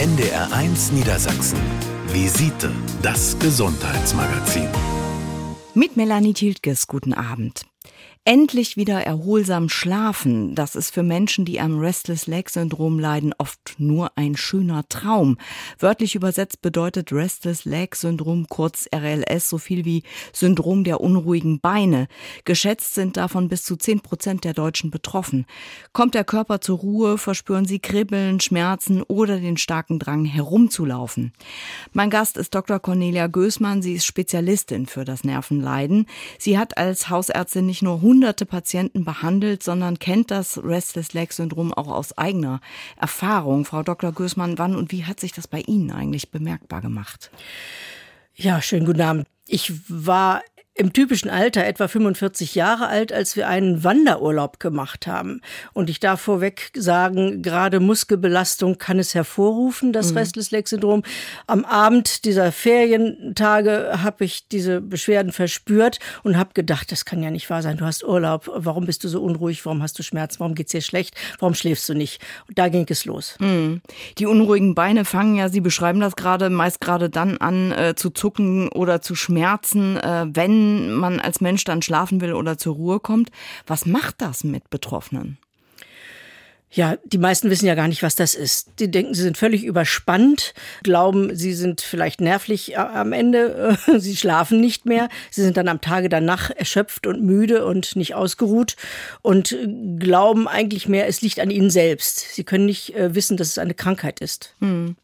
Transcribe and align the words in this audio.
NDR1 0.00 0.94
Niedersachsen. 0.94 1.58
Visite, 2.06 2.72
das 3.02 3.38
Gesundheitsmagazin. 3.38 4.66
Mit 5.74 5.98
Melanie 5.98 6.32
Tiltges, 6.32 6.86
guten 6.86 7.12
Abend. 7.12 7.66
Endlich 8.26 8.76
wieder 8.76 9.02
erholsam 9.02 9.70
schlafen, 9.70 10.54
das 10.54 10.76
ist 10.76 10.92
für 10.92 11.02
Menschen, 11.02 11.46
die 11.46 11.58
am 11.58 11.78
Restless 11.78 12.26
Leg 12.26 12.50
Syndrom 12.50 12.98
leiden, 12.98 13.32
oft 13.38 13.76
nur 13.78 14.12
ein 14.18 14.36
schöner 14.36 14.86
Traum. 14.90 15.38
Wörtlich 15.78 16.14
übersetzt 16.14 16.60
bedeutet 16.60 17.12
Restless 17.12 17.64
Leg 17.64 17.96
Syndrom 17.96 18.46
kurz 18.46 18.86
RLS 18.94 19.48
so 19.48 19.56
viel 19.56 19.86
wie 19.86 20.02
Syndrom 20.34 20.84
der 20.84 21.00
unruhigen 21.00 21.60
Beine. 21.60 22.08
Geschätzt 22.44 22.94
sind 22.94 23.16
davon 23.16 23.48
bis 23.48 23.62
zu 23.62 23.76
10 23.76 24.00
Prozent 24.00 24.44
der 24.44 24.52
Deutschen 24.52 24.90
betroffen. 24.90 25.46
Kommt 25.94 26.14
der 26.14 26.24
Körper 26.24 26.60
zur 26.60 26.76
Ruhe, 26.80 27.16
verspüren 27.16 27.64
sie 27.64 27.78
Kribbeln, 27.78 28.38
Schmerzen 28.38 29.02
oder 29.02 29.40
den 29.40 29.56
starken 29.56 29.98
Drang 29.98 30.26
herumzulaufen. 30.26 31.32
Mein 31.94 32.10
Gast 32.10 32.36
ist 32.36 32.54
Dr. 32.54 32.80
Cornelia 32.80 33.28
Gößmann. 33.28 33.80
Sie 33.80 33.94
ist 33.94 34.04
Spezialistin 34.04 34.84
für 34.84 35.06
das 35.06 35.24
Nervenleiden. 35.24 36.04
Sie 36.38 36.58
hat 36.58 36.76
als 36.76 37.08
Hausärztin 37.08 37.64
nicht 37.64 37.80
nur 37.80 38.02
hunderte 38.10 38.44
Patienten 38.44 39.04
behandelt, 39.04 39.62
sondern 39.62 40.00
kennt 40.00 40.32
das 40.32 40.58
Restless 40.64 41.12
Leg 41.12 41.32
Syndrom 41.32 41.72
auch 41.72 41.86
aus 41.86 42.18
eigener 42.18 42.60
Erfahrung. 42.96 43.64
Frau 43.64 43.84
Dr. 43.84 44.10
Gößmann, 44.10 44.58
wann 44.58 44.74
und 44.74 44.90
wie 44.90 45.04
hat 45.04 45.20
sich 45.20 45.30
das 45.30 45.46
bei 45.46 45.60
Ihnen 45.60 45.92
eigentlich 45.92 46.32
bemerkbar 46.32 46.80
gemacht? 46.80 47.30
Ja, 48.34 48.60
schönen 48.60 48.84
guten 48.84 49.00
Abend. 49.00 49.28
Ich 49.46 49.72
war 49.88 50.42
im 50.80 50.94
typischen 50.94 51.28
Alter 51.28 51.66
etwa 51.66 51.88
45 51.88 52.54
Jahre 52.54 52.88
alt, 52.88 53.12
als 53.12 53.36
wir 53.36 53.48
einen 53.48 53.84
Wanderurlaub 53.84 54.58
gemacht 54.60 55.06
haben. 55.06 55.42
Und 55.74 55.90
ich 55.90 56.00
darf 56.00 56.22
vorweg 56.22 56.70
sagen, 56.74 57.42
gerade 57.42 57.80
Muskelbelastung 57.80 58.78
kann 58.78 58.98
es 58.98 59.14
hervorrufen, 59.14 59.92
das 59.92 60.12
mhm. 60.12 60.18
Restless 60.18 60.50
Leg 60.50 60.66
Syndrom. 60.68 61.02
Am 61.46 61.66
Abend 61.66 62.24
dieser 62.24 62.50
Ferientage 62.50 64.02
habe 64.02 64.24
ich 64.24 64.48
diese 64.48 64.80
Beschwerden 64.80 65.32
verspürt 65.32 65.98
und 66.22 66.38
habe 66.38 66.54
gedacht, 66.54 66.90
das 66.92 67.04
kann 67.04 67.22
ja 67.22 67.30
nicht 67.30 67.50
wahr 67.50 67.60
sein. 67.60 67.76
Du 67.76 67.84
hast 67.84 68.02
Urlaub. 68.02 68.50
Warum 68.54 68.86
bist 68.86 69.04
du 69.04 69.08
so 69.08 69.22
unruhig? 69.22 69.66
Warum 69.66 69.82
hast 69.82 69.98
du 69.98 70.02
Schmerzen? 70.02 70.40
Warum 70.40 70.54
geht's 70.54 70.72
dir 70.72 70.80
schlecht? 70.80 71.14
Warum 71.40 71.54
schläfst 71.54 71.86
du 71.90 71.94
nicht? 71.94 72.22
Und 72.48 72.58
da 72.58 72.70
ging 72.70 72.86
es 72.88 73.04
los. 73.04 73.36
Mhm. 73.38 73.82
Die 74.16 74.24
unruhigen 74.24 74.74
Beine 74.74 75.04
fangen 75.04 75.36
ja, 75.36 75.50
Sie 75.50 75.60
beschreiben 75.60 76.00
das 76.00 76.16
gerade, 76.16 76.48
meist 76.48 76.80
gerade 76.80 77.10
dann 77.10 77.36
an 77.36 77.70
äh, 77.70 77.94
zu 77.96 78.08
zucken 78.08 78.70
oder 78.70 79.02
zu 79.02 79.14
schmerzen, 79.14 79.98
äh, 79.98 80.24
wenn 80.32 80.69
man 80.98 81.20
als 81.20 81.40
Mensch 81.40 81.64
dann 81.64 81.82
schlafen 81.82 82.20
will 82.20 82.34
oder 82.34 82.58
zur 82.58 82.74
Ruhe 82.74 83.00
kommt. 83.00 83.30
Was 83.66 83.86
macht 83.86 84.20
das 84.20 84.44
mit 84.44 84.70
Betroffenen? 84.70 85.38
Ja, 86.72 86.96
die 87.04 87.18
meisten 87.18 87.50
wissen 87.50 87.66
ja 87.66 87.74
gar 87.74 87.88
nicht, 87.88 88.04
was 88.04 88.14
das 88.14 88.36
ist. 88.36 88.78
Die 88.78 88.88
denken, 88.88 89.12
sie 89.12 89.22
sind 89.22 89.36
völlig 89.36 89.64
überspannt, 89.64 90.54
glauben, 90.84 91.34
sie 91.34 91.52
sind 91.52 91.80
vielleicht 91.80 92.20
nervlich 92.20 92.78
am 92.78 93.12
Ende, 93.12 93.76
sie 93.98 94.16
schlafen 94.16 94.60
nicht 94.60 94.86
mehr, 94.86 95.08
sie 95.32 95.42
sind 95.42 95.56
dann 95.56 95.66
am 95.66 95.80
Tage 95.80 96.08
danach 96.08 96.50
erschöpft 96.50 97.08
und 97.08 97.24
müde 97.24 97.66
und 97.66 97.96
nicht 97.96 98.14
ausgeruht 98.14 98.76
und 99.20 99.56
glauben 99.98 100.46
eigentlich 100.46 100.86
mehr, 100.86 101.08
es 101.08 101.22
liegt 101.22 101.40
an 101.40 101.50
ihnen 101.50 101.70
selbst. 101.70 102.34
Sie 102.34 102.44
können 102.44 102.66
nicht 102.66 102.94
äh, 102.94 103.16
wissen, 103.16 103.36
dass 103.36 103.48
es 103.48 103.58
eine 103.58 103.74
Krankheit 103.74 104.20
ist. 104.20 104.54
Hm. 104.60 104.94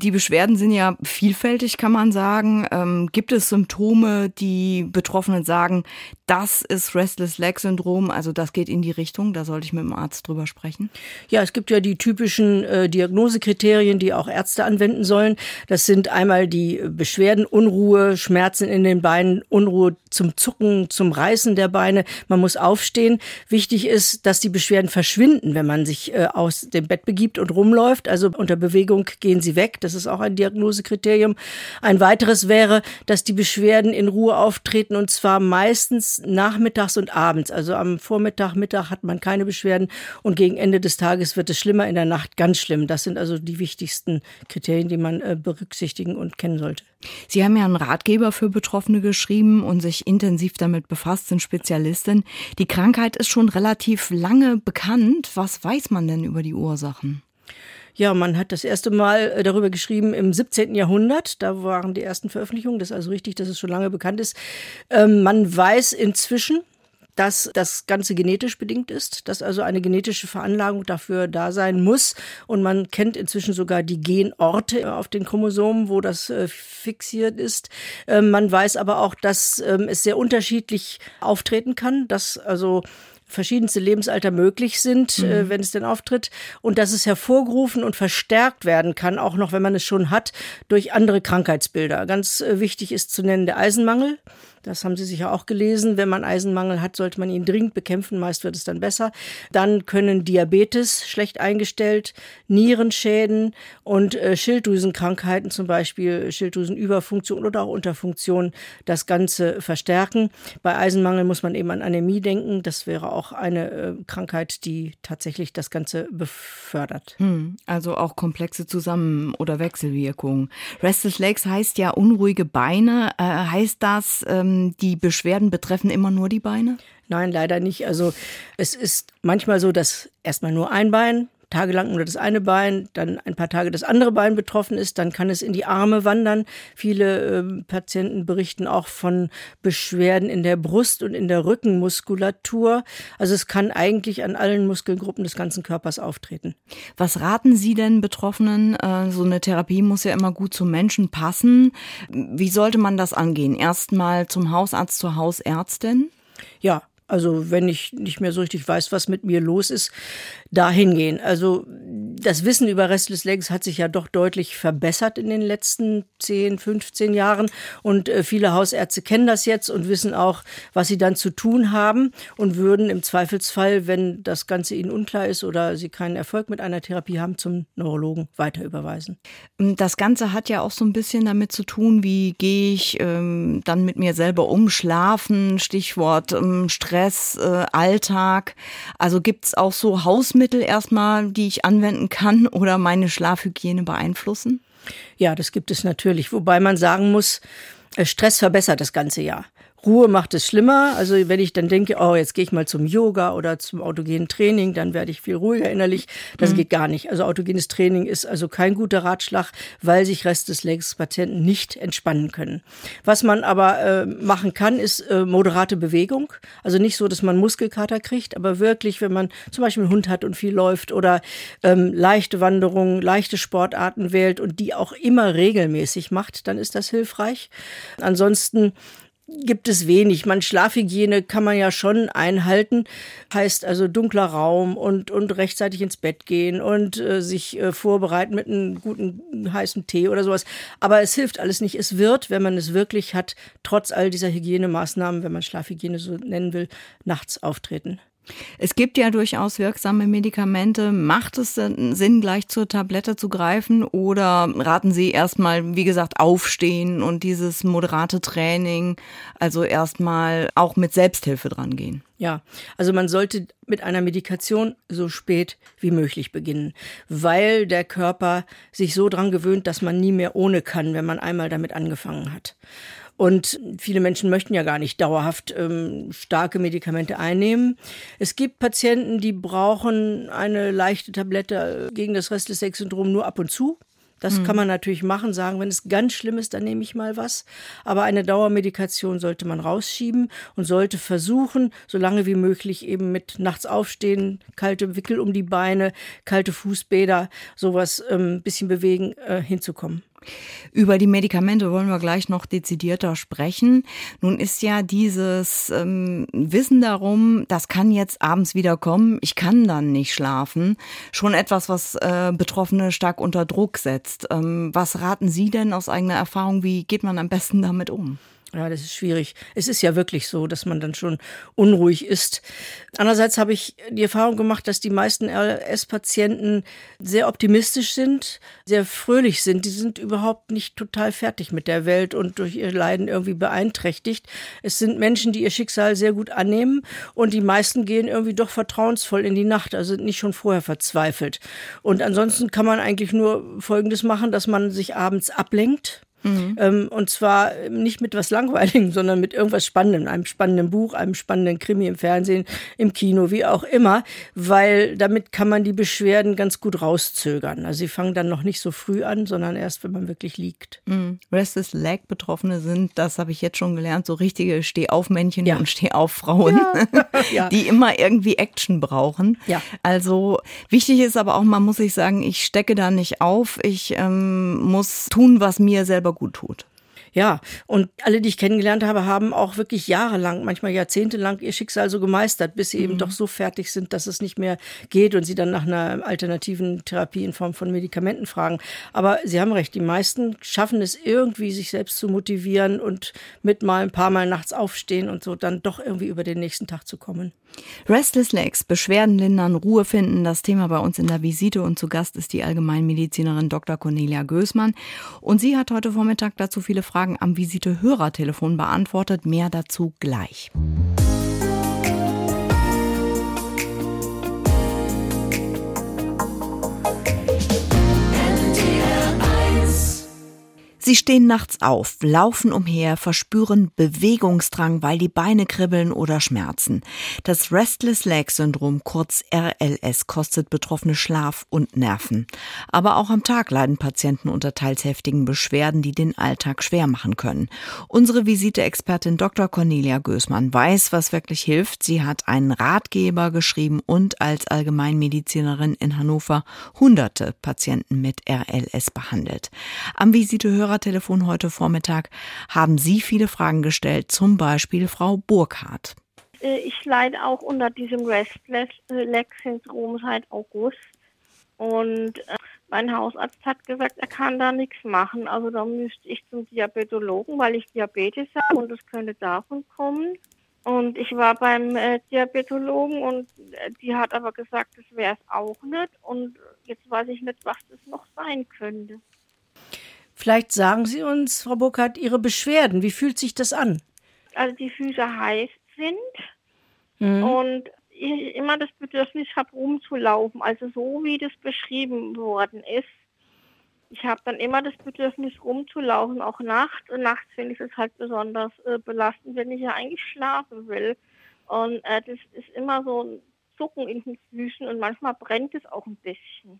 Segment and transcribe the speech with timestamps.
[0.00, 2.68] Die Beschwerden sind ja vielfältig, kann man sagen.
[2.70, 5.82] Ähm, gibt es Symptome, die Betroffenen sagen,
[6.28, 9.82] das ist Restless Leg Syndrom, also das geht in die Richtung, da sollte ich mit
[9.82, 10.90] dem Arzt drüber sprechen?
[11.30, 15.36] Ja, es gibt ja die typischen äh, Diagnosekriterien, die auch Ärzte anwenden sollen.
[15.68, 21.56] Das sind einmal die Beschwerden, Unruhe, Schmerzen in den Beinen, Unruhe zum Zucken, zum Reißen
[21.56, 22.04] der Beine.
[22.28, 23.20] Man muss aufstehen.
[23.48, 27.50] Wichtig ist, dass die Beschwerden verschwinden, wenn man sich äh, aus dem Bett begibt und
[27.50, 28.06] rumläuft.
[28.06, 29.78] Also unter Bewegung gehen sie weg.
[29.80, 31.36] Das ist auch ein Diagnosekriterium.
[31.82, 37.50] Ein weiteres wäre, dass die Beschwerden in Ruhe auftreten und zwar meistens nachmittags und abends.
[37.50, 39.88] Also am Vormittag, Mittag hat man keine Beschwerden
[40.22, 42.86] und gegen Ende des Tages wird es schlimmer, in der Nacht ganz schlimm.
[42.86, 46.84] Das sind also die wichtigsten Kriterien, die man äh, berücksichtigen und kennen sollte.
[47.28, 52.24] Sie haben ja einen Ratgeber für Betroffene geschrieben und sich intensiv damit befasst, sind Spezialistin.
[52.58, 55.30] Die Krankheit ist schon relativ lange bekannt.
[55.34, 57.22] Was weiß man denn über die Ursachen?
[57.98, 60.76] Ja, man hat das erste Mal äh, darüber geschrieben im 17.
[60.76, 61.42] Jahrhundert.
[61.42, 62.78] Da waren die ersten Veröffentlichungen.
[62.78, 64.36] Das ist also richtig, dass es schon lange bekannt ist.
[64.88, 66.60] Ähm, man weiß inzwischen,
[67.16, 72.14] dass das Ganze genetisch bedingt ist, dass also eine genetische Veranlagung dafür da sein muss.
[72.46, 77.68] Und man kennt inzwischen sogar die Genorte auf den Chromosomen, wo das äh, fixiert ist.
[78.06, 82.84] Ähm, man weiß aber auch, dass ähm, es sehr unterschiedlich auftreten kann, dass also
[83.28, 85.30] verschiedenste Lebensalter möglich sind, äh, mhm.
[85.30, 86.30] äh, wenn es denn auftritt,
[86.62, 90.32] und dass es hervorgerufen und verstärkt werden kann, auch noch wenn man es schon hat,
[90.68, 92.06] durch andere Krankheitsbilder.
[92.06, 94.18] Ganz äh, wichtig ist zu nennen der Eisenmangel.
[94.62, 95.96] Das haben Sie sicher auch gelesen.
[95.96, 98.18] Wenn man Eisenmangel hat, sollte man ihn dringend bekämpfen.
[98.18, 99.12] Meist wird es dann besser.
[99.52, 102.14] Dann können Diabetes schlecht eingestellt,
[102.48, 103.54] Nierenschäden
[103.84, 108.52] und äh, Schilddrüsenkrankheiten, zum Beispiel Schilddrüsenüberfunktion oder auch Unterfunktion,
[108.84, 110.30] das Ganze verstärken.
[110.62, 112.62] Bei Eisenmangel muss man eben an Anämie denken.
[112.62, 117.14] Das wäre auch eine äh, Krankheit, die tatsächlich das Ganze befördert.
[117.18, 120.50] Hm, also auch komplexe Zusammen- oder Wechselwirkungen.
[120.82, 123.10] Restless Legs heißt ja unruhige Beine.
[123.18, 124.47] Äh, heißt das, ähm,
[124.80, 126.78] die Beschwerden betreffen immer nur die Beine?
[127.08, 127.86] Nein, leider nicht.
[127.86, 128.12] Also
[128.56, 133.18] es ist manchmal so, dass erstmal nur ein Bein tagelang nur das eine Bein, dann
[133.18, 136.44] ein paar Tage das andere Bein betroffen ist, dann kann es in die Arme wandern.
[136.74, 139.30] Viele äh, Patienten berichten auch von
[139.62, 142.84] Beschwerden in der Brust und in der Rückenmuskulatur.
[143.18, 146.54] Also es kann eigentlich an allen Muskelgruppen des ganzen Körpers auftreten.
[146.96, 148.74] Was raten Sie denn Betroffenen?
[148.76, 151.72] Äh, so eine Therapie muss ja immer gut zum Menschen passen.
[152.10, 153.54] Wie sollte man das angehen?
[153.54, 156.10] Erstmal zum Hausarzt, zur Hausärztin?
[156.60, 159.90] Ja, also wenn ich nicht mehr so richtig weiß, was mit mir los ist,
[160.50, 161.20] dahin gehen.
[161.20, 161.66] Also
[162.20, 166.58] das Wissen über Restless Legs hat sich ja doch deutlich verbessert in den letzten 10,
[166.58, 167.50] 15 Jahren.
[167.82, 171.72] Und äh, viele Hausärzte kennen das jetzt und wissen auch, was sie dann zu tun
[171.72, 176.50] haben und würden im Zweifelsfall, wenn das Ganze ihnen unklar ist oder sie keinen Erfolg
[176.50, 179.18] mit einer Therapie haben, zum Neurologen weiter überweisen.
[179.58, 183.00] Ähm, das Ganze hat ja auch so ein bisschen damit zu tun, wie gehe ich
[183.00, 188.54] ähm, dann mit mir selber um, schlafen, Stichwort ähm, Stress, äh, Alltag.
[188.98, 194.60] Also gibt's auch so Hausmittel erstmal, die ich anwenden kann oder meine Schlafhygiene beeinflussen?
[195.16, 196.32] Ja, das gibt es natürlich.
[196.32, 197.40] Wobei man sagen muss,
[197.96, 199.44] äh, Stress verbessert das ganze Jahr.
[199.86, 200.94] Ruhe macht es schlimmer.
[200.96, 204.28] Also wenn ich dann denke, oh, jetzt gehe ich mal zum Yoga oder zum autogenen
[204.28, 206.06] Training, dann werde ich viel ruhiger innerlich.
[206.36, 206.56] Das mhm.
[206.56, 207.10] geht gar nicht.
[207.10, 209.52] Also autogenes Training ist also kein guter Ratschlag,
[209.82, 212.62] weil sich Rest des Legs-Patienten nicht entspannen können.
[213.04, 216.32] Was man aber äh, machen kann, ist äh, moderate Bewegung.
[216.62, 220.08] Also nicht so, dass man Muskelkater kriegt, aber wirklich, wenn man zum Beispiel einen Hund
[220.08, 221.20] hat und viel läuft oder
[221.62, 226.88] ähm, leichte Wanderungen, leichte Sportarten wählt und die auch immer regelmäßig macht, dann ist das
[226.88, 227.50] hilfreich.
[228.00, 228.72] Ansonsten
[229.28, 230.26] gibt es wenig.
[230.26, 232.84] Man Schlafhygiene kann man ja schon einhalten.
[233.32, 238.34] Heißt also dunkler Raum und, und rechtzeitig ins Bett gehen und äh, sich äh, vorbereiten
[238.34, 240.44] mit einem guten heißen Tee oder sowas.
[240.80, 241.74] Aber es hilft alles nicht.
[241.74, 246.16] Es wird, wenn man es wirklich hat, trotz all dieser Hygienemaßnahmen, wenn man Schlafhygiene so
[246.16, 246.68] nennen will,
[247.04, 248.00] nachts auftreten.
[248.58, 250.92] Es gibt ja durchaus wirksame Medikamente.
[250.92, 257.02] Macht es Sinn, gleich zur Tablette zu greifen oder raten Sie erstmal, wie gesagt, aufstehen
[257.02, 258.96] und dieses moderate Training,
[259.38, 262.02] also erstmal auch mit Selbsthilfe dran gehen?
[262.18, 262.42] Ja,
[262.76, 266.74] also man sollte mit einer Medikation so spät wie möglich beginnen,
[267.08, 271.20] weil der Körper sich so dran gewöhnt, dass man nie mehr ohne kann, wenn man
[271.20, 272.56] einmal damit angefangen hat.
[273.18, 277.76] Und viele Menschen möchten ja gar nicht dauerhaft ähm, starke Medikamente einnehmen.
[278.20, 283.76] Es gibt Patienten, die brauchen eine leichte Tablette gegen das Restless-Legs-Syndrom nur ab und zu.
[284.20, 284.44] Das mhm.
[284.44, 287.44] kann man natürlich machen, sagen, wenn es ganz schlimm ist, dann nehme ich mal was.
[287.84, 293.40] Aber eine Dauermedikation sollte man rausschieben und sollte versuchen, so lange wie möglich eben mit
[293.40, 295.92] nachts aufstehen, kalte Wickel um die Beine,
[296.24, 300.04] kalte Fußbäder, sowas ähm, bisschen bewegen, äh, hinzukommen.
[300.72, 303.84] Über die Medikamente wollen wir gleich noch dezidierter sprechen.
[304.20, 309.66] Nun ist ja dieses ähm, Wissen darum, das kann jetzt abends wieder kommen, ich kann
[309.66, 310.76] dann nicht schlafen,
[311.12, 314.26] schon etwas, was äh, Betroffene stark unter Druck setzt.
[314.30, 318.18] Ähm, was raten Sie denn aus eigener Erfahrung, wie geht man am besten damit um?
[318.54, 319.34] Ja, das ist schwierig.
[319.54, 321.18] Es ist ja wirklich so, dass man dann schon
[321.54, 322.40] unruhig ist.
[322.96, 326.64] Andererseits habe ich die Erfahrung gemacht, dass die meisten RLS-Patienten
[326.98, 329.66] sehr optimistisch sind, sehr fröhlich sind.
[329.66, 334.26] Die sind überhaupt nicht total fertig mit der Welt und durch ihr Leiden irgendwie beeinträchtigt.
[334.62, 336.80] Es sind Menschen, die ihr Schicksal sehr gut annehmen
[337.12, 341.38] und die meisten gehen irgendwie doch vertrauensvoll in die Nacht, also nicht schon vorher verzweifelt.
[341.82, 346.56] Und ansonsten kann man eigentlich nur Folgendes machen, dass man sich abends ablenkt Mhm.
[346.58, 351.14] Ähm, und zwar nicht mit was Langweiligem, sondern mit irgendwas Spannendem, einem spannenden Buch, einem
[351.14, 352.44] spannenden Krimi im Fernsehen,
[352.76, 354.04] im Kino, wie auch immer,
[354.34, 357.64] weil damit kann man die Beschwerden ganz gut rauszögern.
[357.66, 360.82] Also sie fangen dann noch nicht so früh an, sondern erst, wenn man wirklich liegt.
[360.86, 361.18] Mhm.
[361.32, 365.56] Restless Leg Betroffene sind, das habe ich jetzt schon gelernt, so richtige Stehaufmännchen ja.
[365.56, 366.60] und Stehauf-Frauen,
[367.32, 367.48] ja.
[367.48, 369.38] die immer irgendwie Action brauchen.
[369.46, 369.62] Ja.
[369.82, 370.38] Also
[370.68, 374.60] wichtig ist aber auch, man muss sich sagen, ich stecke da nicht auf, ich ähm,
[374.60, 376.67] muss tun, was mir selber selber gut tut.
[377.12, 381.90] Ja, und alle, die ich kennengelernt habe, haben auch wirklich jahrelang, manchmal jahrzehntelang ihr Schicksal
[381.90, 382.84] so gemeistert, bis sie mhm.
[382.84, 384.58] eben doch so fertig sind, dass es nicht mehr
[384.90, 388.58] geht und sie dann nach einer alternativen Therapie in Form von Medikamenten fragen.
[388.92, 393.12] Aber Sie haben recht, die meisten schaffen es irgendwie, sich selbst zu motivieren und
[393.42, 396.66] mit mal ein paar Mal nachts aufstehen und so dann doch irgendwie über den nächsten
[396.66, 397.32] Tag zu kommen.
[397.88, 401.88] Restless Legs, Beschwerden lindern, Ruhe finden, das Thema bei uns in der Visite und zu
[401.88, 403.76] Gast ist die Allgemeinmedizinerin Dr.
[403.78, 404.74] Cornelia Gößmann.
[405.20, 409.24] Und sie hat heute Vormittag dazu viele Fragen am Visite-Hörertelefon beantwortet.
[409.24, 410.50] Mehr dazu gleich.
[420.88, 426.80] Sie stehen nachts auf, laufen umher, verspüren Bewegungsdrang, weil die Beine kribbeln oder schmerzen.
[427.24, 432.26] Das Restless Leg Syndrom, kurz RLS, kostet Betroffene Schlaf und Nerven.
[432.68, 437.16] Aber auch am Tag leiden Patienten unter teils heftigen Beschwerden, die den Alltag schwer machen
[437.16, 437.50] können.
[437.88, 439.48] Unsere Visiteexpertin Dr.
[439.48, 441.82] Cornelia Gößmann weiß, was wirklich hilft.
[441.82, 446.44] Sie hat einen Ratgeber geschrieben und als Allgemeinmedizinerin in Hannover
[446.80, 449.50] hunderte Patienten mit RLS behandelt.
[449.94, 452.08] Am Visitehörer Hörertelefon heute Vormittag
[452.48, 455.96] haben Sie viele Fragen gestellt, zum Beispiel Frau Burkhardt.
[456.40, 460.78] Äh, ich leide auch unter diesem Restless-Leg-Syndrom seit August.
[461.56, 462.36] Und äh,
[462.68, 465.26] mein Hausarzt hat gesagt, er kann da nichts machen.
[465.26, 470.16] Also da müsste ich zum Diabetologen, weil ich Diabetes habe und es könnte davon kommen.
[470.62, 475.28] Und ich war beim äh, Diabetologen und äh, die hat aber gesagt, das wäre es
[475.28, 475.90] auch nicht.
[476.02, 479.00] Und jetzt weiß ich nicht, was das noch sein könnte.
[480.18, 482.82] Vielleicht sagen Sie uns, Frau Burkhardt, Ihre Beschwerden.
[482.82, 483.80] Wie fühlt sich das an?
[484.34, 485.96] Also die Füße heiß sind
[486.98, 487.22] mhm.
[487.22, 490.42] und ich immer das Bedürfnis habe, rumzulaufen.
[490.42, 492.88] Also so wie das beschrieben worden ist.
[493.90, 496.90] Ich habe dann immer das Bedürfnis, rumzulaufen, auch nachts.
[496.90, 500.96] Und nachts finde ich es halt besonders äh, belastend, wenn ich ja eigentlich schlafen will.
[501.46, 503.22] Und äh, das ist immer so ein
[503.56, 506.58] Zucken in den Füßen und manchmal brennt es auch ein bisschen.